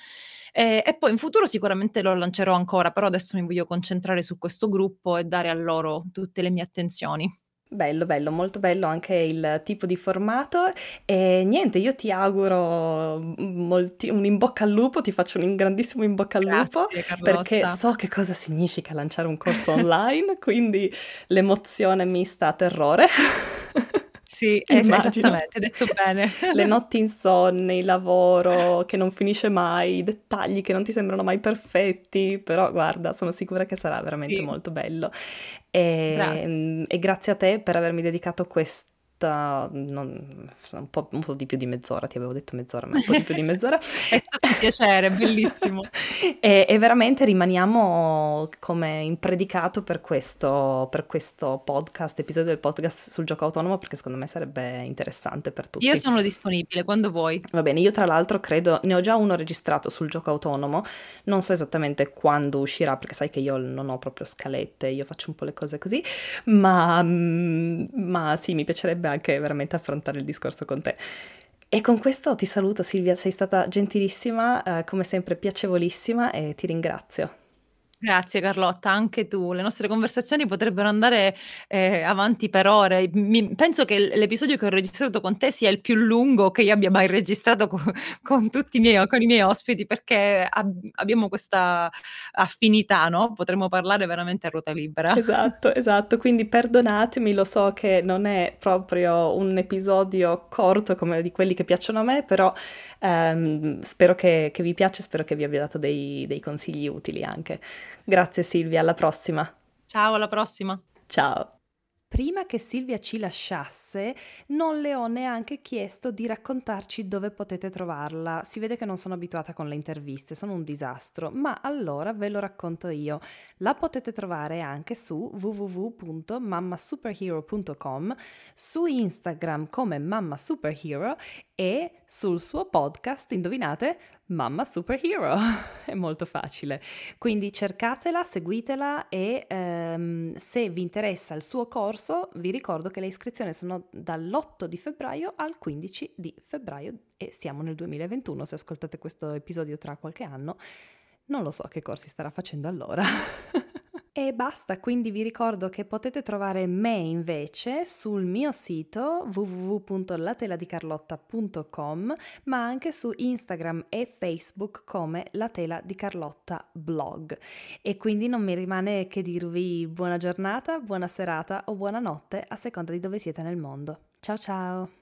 eh, 0.53 0.82
e 0.86 0.95
poi 0.99 1.12
in 1.12 1.16
futuro 1.18 1.47
sicuramente 1.47 2.03
lo 2.03 2.14
lancerò 2.14 2.53
ancora, 2.55 2.91
però 2.91 3.07
adesso 3.07 3.36
mi 3.38 3.45
voglio 3.47 3.64
concentrare 3.64 4.20
su 4.22 4.36
questo 4.36 4.68
gruppo 4.68 5.16
e 5.16 5.24
dare 5.24 5.49
a 5.49 5.55
loro 5.55 6.05
tutte 6.12 6.43
le 6.43 6.51
mie 6.51 6.62
attenzioni. 6.62 7.26
Bello, 7.72 8.04
bello, 8.04 8.32
molto 8.32 8.58
bello 8.58 8.88
anche 8.88 9.14
il 9.14 9.62
tipo 9.64 9.86
di 9.86 9.94
formato 9.94 10.72
e 11.04 11.44
niente, 11.46 11.78
io 11.78 11.94
ti 11.94 12.10
auguro 12.10 13.20
molti, 13.38 14.08
un 14.08 14.24
in 14.24 14.38
bocca 14.38 14.64
al 14.64 14.70
lupo, 14.72 15.00
ti 15.00 15.12
faccio 15.12 15.38
un 15.38 15.54
grandissimo 15.54 16.02
in 16.02 16.16
bocca 16.16 16.38
al 16.38 16.46
lupo 16.46 16.88
Grazie, 16.90 17.22
perché 17.22 17.68
so 17.68 17.92
che 17.92 18.08
cosa 18.08 18.34
significa 18.34 18.92
lanciare 18.92 19.28
un 19.28 19.36
corso 19.36 19.70
online, 19.78 20.38
quindi 20.40 20.92
l'emozione 21.28 22.04
mista 22.04 22.48
a 22.48 22.52
terrore. 22.54 23.06
Sì, 24.41 24.62
esattamente, 24.64 25.59
hai 25.59 25.61
detto 25.61 25.84
bene. 25.95 26.26
Le 26.55 26.64
notti 26.64 26.97
insonni, 26.97 27.76
il 27.78 27.84
lavoro 27.84 28.86
che 28.86 28.97
non 28.97 29.11
finisce 29.11 29.51
mai, 29.51 29.99
i 29.99 30.03
dettagli 30.03 30.62
che 30.62 30.72
non 30.72 30.82
ti 30.82 30.93
sembrano 30.93 31.22
mai 31.22 31.38
perfetti, 31.41 32.41
però 32.43 32.72
guarda, 32.72 33.12
sono 33.12 33.32
sicura 33.32 33.66
che 33.66 33.76
sarà 33.76 34.01
veramente 34.01 34.36
sì. 34.36 34.41
molto 34.43 34.70
bello. 34.70 35.11
E 35.70 36.12
grazie. 36.16 36.84
e 36.86 36.99
grazie 36.99 37.32
a 37.32 37.36
te 37.36 37.61
per 37.61 37.76
avermi 37.76 38.01
dedicato 38.01 38.47
questo 38.47 38.93
non, 39.28 40.48
un, 40.72 40.90
po', 40.90 41.08
un, 41.12 41.20
po', 41.20 41.34
di 41.34 41.46
più 41.46 41.56
di 41.56 41.66
mezz'ora, 41.66 42.06
ti 42.06 42.16
avevo 42.16 42.32
detto 42.32 42.56
mezz'ora, 42.56 42.86
ma 42.86 42.96
un 42.96 43.04
po' 43.04 43.12
di 43.12 43.22
più 43.22 43.34
di 43.34 43.42
mezz'ora. 43.42 43.78
è 43.78 43.82
stato 43.82 44.46
un 44.46 44.56
piacere, 44.58 45.10
bellissimo. 45.10 45.82
e, 46.40 46.66
e, 46.68 46.78
veramente 46.78 47.24
rimaniamo 47.24 48.48
come 48.58 49.02
impredicato 49.02 49.82
per 49.82 50.00
questo, 50.00 50.88
per 50.90 51.06
questo 51.06 51.60
podcast, 51.64 52.18
episodio 52.18 52.48
del 52.48 52.58
podcast 52.58 53.10
sul 53.10 53.24
gioco 53.24 53.44
autonomo, 53.44 53.78
perché 53.78 53.96
secondo 53.96 54.18
me 54.18 54.26
sarebbe 54.26 54.82
interessante 54.84 55.50
per 55.50 55.68
tutti. 55.68 55.84
Io 55.84 55.96
sono 55.96 56.22
disponibile 56.22 56.84
quando 56.84 57.10
vuoi. 57.10 57.42
Va 57.52 57.62
bene, 57.62 57.80
io 57.80 57.90
tra 57.90 58.06
l'altro 58.06 58.40
credo, 58.40 58.80
ne 58.84 58.94
ho 58.94 59.00
già 59.00 59.16
uno 59.16 59.36
registrato 59.36 59.90
sul 59.90 60.08
gioco 60.08 60.30
autonomo, 60.30 60.82
non 61.24 61.42
so 61.42 61.52
esattamente 61.52 62.10
quando 62.10 62.60
uscirà, 62.60 62.96
perché 62.96 63.14
sai 63.14 63.30
che 63.30 63.40
io 63.40 63.56
non 63.56 63.90
ho 63.90 63.98
proprio 63.98 64.26
scalette, 64.26 64.88
io 64.88 65.04
faccio 65.04 65.30
un 65.30 65.36
po' 65.36 65.44
le 65.44 65.52
cose 65.52 65.78
così, 65.78 66.02
ma, 66.44 67.02
ma 67.02 68.36
sì, 68.40 68.54
mi 68.54 68.64
piacerebbe 68.64 69.08
anche 69.11 69.38
veramente 69.38 69.76
affrontare 69.76 70.18
il 70.18 70.24
discorso 70.24 70.64
con 70.64 70.80
te. 70.80 70.96
E 71.68 71.80
con 71.80 71.98
questo 71.98 72.34
ti 72.34 72.46
saluto 72.46 72.82
Silvia, 72.82 73.14
sei 73.14 73.30
stata 73.30 73.68
gentilissima, 73.68 74.80
eh, 74.80 74.84
come 74.84 75.04
sempre 75.04 75.36
piacevolissima 75.36 76.32
e 76.32 76.54
ti 76.56 76.66
ringrazio. 76.66 77.39
Grazie 78.03 78.40
Carlotta, 78.40 78.90
anche 78.90 79.26
tu. 79.26 79.53
Le 79.53 79.61
nostre 79.61 79.86
conversazioni 79.86 80.46
potrebbero 80.46 80.88
andare 80.88 81.36
eh, 81.68 82.01
avanti 82.01 82.48
per 82.48 82.66
ore. 82.66 83.11
Mi, 83.12 83.55
penso 83.55 83.84
che 83.84 83.98
l'episodio 83.98 84.57
che 84.57 84.64
ho 84.64 84.70
registrato 84.70 85.20
con 85.20 85.36
te 85.36 85.51
sia 85.51 85.68
il 85.68 85.82
più 85.82 85.96
lungo 85.96 86.51
che 86.51 86.62
io 86.62 86.72
abbia 86.72 86.90
mai 86.90 87.09
registrato 87.09 87.66
con, 87.66 87.82
con 88.22 88.48
tutti 88.48 88.78
i 88.78 88.80
miei, 88.80 89.07
con 89.07 89.20
i 89.20 89.26
miei 89.26 89.42
ospiti 89.42 89.84
perché 89.84 90.46
ab, 90.48 90.80
abbiamo 90.94 91.28
questa 91.28 91.90
affinità, 92.32 93.07
no? 93.09 93.34
Potremmo 93.34 93.68
parlare 93.68 94.07
veramente 94.07 94.46
a 94.46 94.51
ruota 94.51 94.72
libera. 94.72 95.14
Esatto, 95.14 95.74
esatto. 95.74 96.16
Quindi 96.16 96.46
perdonatemi, 96.46 97.34
lo 97.34 97.44
so 97.44 97.72
che 97.74 98.01
non 98.03 98.24
è 98.24 98.57
proprio 98.59 99.36
un 99.36 99.59
episodio 99.59 100.46
corto 100.48 100.94
come 100.94 101.20
di 101.20 101.32
quelli 101.32 101.53
che 101.53 101.64
piacciono 101.64 102.01
a 102.01 102.03
me, 102.03 102.24
però 102.24 102.51
ehm, 103.01 103.82
spero 103.82 104.14
che, 104.14 104.51
che, 104.55 104.62
vi 104.62 104.72
piace, 104.72 105.03
spero 105.03 105.22
che 105.24 105.36
vi 105.36 105.44
abbia 105.44 105.61
dato 105.61 105.76
dei, 105.76 106.24
dei 106.26 106.40
consigli 106.40 106.88
utili 106.88 107.22
anche. 107.24 107.61
Grazie 108.05 108.43
Silvia, 108.43 108.80
alla 108.80 108.95
prossima. 108.95 109.55
Ciao, 109.86 110.14
alla 110.14 110.28
prossima. 110.28 110.80
Ciao. 111.07 111.61
Prima 112.11 112.45
che 112.45 112.59
Silvia 112.59 112.99
ci 112.99 113.20
lasciasse, 113.20 114.16
non 114.49 114.80
le 114.80 114.97
ho 114.97 115.07
neanche 115.07 115.62
chiesto 115.62 116.11
di 116.11 116.26
raccontarci 116.26 117.07
dove 117.07 117.30
potete 117.30 117.70
trovarla. 117.70 118.43
Si 118.45 118.59
vede 118.59 118.76
che 118.76 118.84
non 118.84 118.97
sono 118.97 119.14
abituata 119.14 119.53
con 119.53 119.68
le 119.68 119.76
interviste, 119.76 120.34
sono 120.34 120.55
un 120.55 120.64
disastro, 120.64 121.30
ma 121.30 121.61
allora 121.62 122.12
ve 122.12 122.28
lo 122.28 122.41
racconto 122.41 122.88
io. 122.88 123.20
La 123.59 123.74
potete 123.74 124.11
trovare 124.11 124.61
anche 124.61 124.97
su 124.97 125.30
www.mammasuperhero.com, 125.32 128.16
su 128.55 128.86
Instagram 128.86 129.68
come 129.70 130.01
Mamma 130.01 130.36
Superhero 130.36 131.14
e 131.55 132.03
sul 132.07 132.41
suo 132.41 132.68
podcast, 132.68 133.30
indovinate, 133.30 134.01
Mamma 134.30 134.64
Superhero. 134.64 135.36
È 135.84 135.94
molto 135.94 136.24
facile. 136.24 136.80
Quindi 137.18 137.52
cercatela, 137.52 138.24
seguitela 138.24 139.08
e 139.08 139.46
ehm, 139.48 140.34
se 140.34 140.68
vi 140.70 140.82
interessa 140.82 141.34
il 141.34 141.42
suo 141.42 141.66
corso, 141.66 142.30
vi 142.34 142.50
ricordo 142.50 142.90
che 142.90 143.00
le 143.00 143.06
iscrizioni 143.06 143.52
sono 143.52 143.88
dall'8 143.90 144.64
di 144.64 144.76
febbraio 144.76 145.32
al 145.36 145.58
15 145.58 146.14
di 146.16 146.34
febbraio 146.44 146.94
e 147.16 147.30
siamo 147.32 147.62
nel 147.62 147.74
2021. 147.74 148.44
Se 148.44 148.54
ascoltate 148.54 148.98
questo 148.98 149.32
episodio 149.32 149.78
tra 149.78 149.96
qualche 149.96 150.24
anno, 150.24 150.56
non 151.26 151.42
lo 151.42 151.50
so 151.50 151.64
che 151.68 151.82
corsi 151.82 152.08
starà 152.08 152.30
facendo 152.30 152.68
allora. 152.68 153.04
E 154.22 154.34
basta, 154.34 154.78
quindi 154.78 155.10
vi 155.10 155.22
ricordo 155.22 155.70
che 155.70 155.86
potete 155.86 156.20
trovare 156.20 156.66
me 156.66 156.94
invece 156.94 157.86
sul 157.86 158.26
mio 158.26 158.52
sito 158.52 159.26
www.lateladicarlotta.com 159.32 162.14
ma 162.44 162.62
anche 162.62 162.92
su 162.92 163.12
Instagram 163.16 163.86
e 163.88 164.04
Facebook 164.04 164.82
come 164.84 165.28
La 165.32 165.48
Tela 165.48 165.80
di 165.82 165.94
Carlotta 165.94 166.62
blog. 166.70 167.38
E 167.80 167.96
quindi 167.96 168.28
non 168.28 168.44
mi 168.44 168.54
rimane 168.54 169.06
che 169.06 169.22
dirvi 169.22 169.86
buona 169.86 170.18
giornata, 170.18 170.80
buona 170.80 171.08
serata 171.08 171.62
o 171.68 171.74
buonanotte 171.74 172.44
a 172.46 172.56
seconda 172.56 172.92
di 172.92 172.98
dove 172.98 173.18
siete 173.18 173.40
nel 173.40 173.56
mondo. 173.56 174.00
Ciao 174.20 174.36
ciao! 174.36 174.99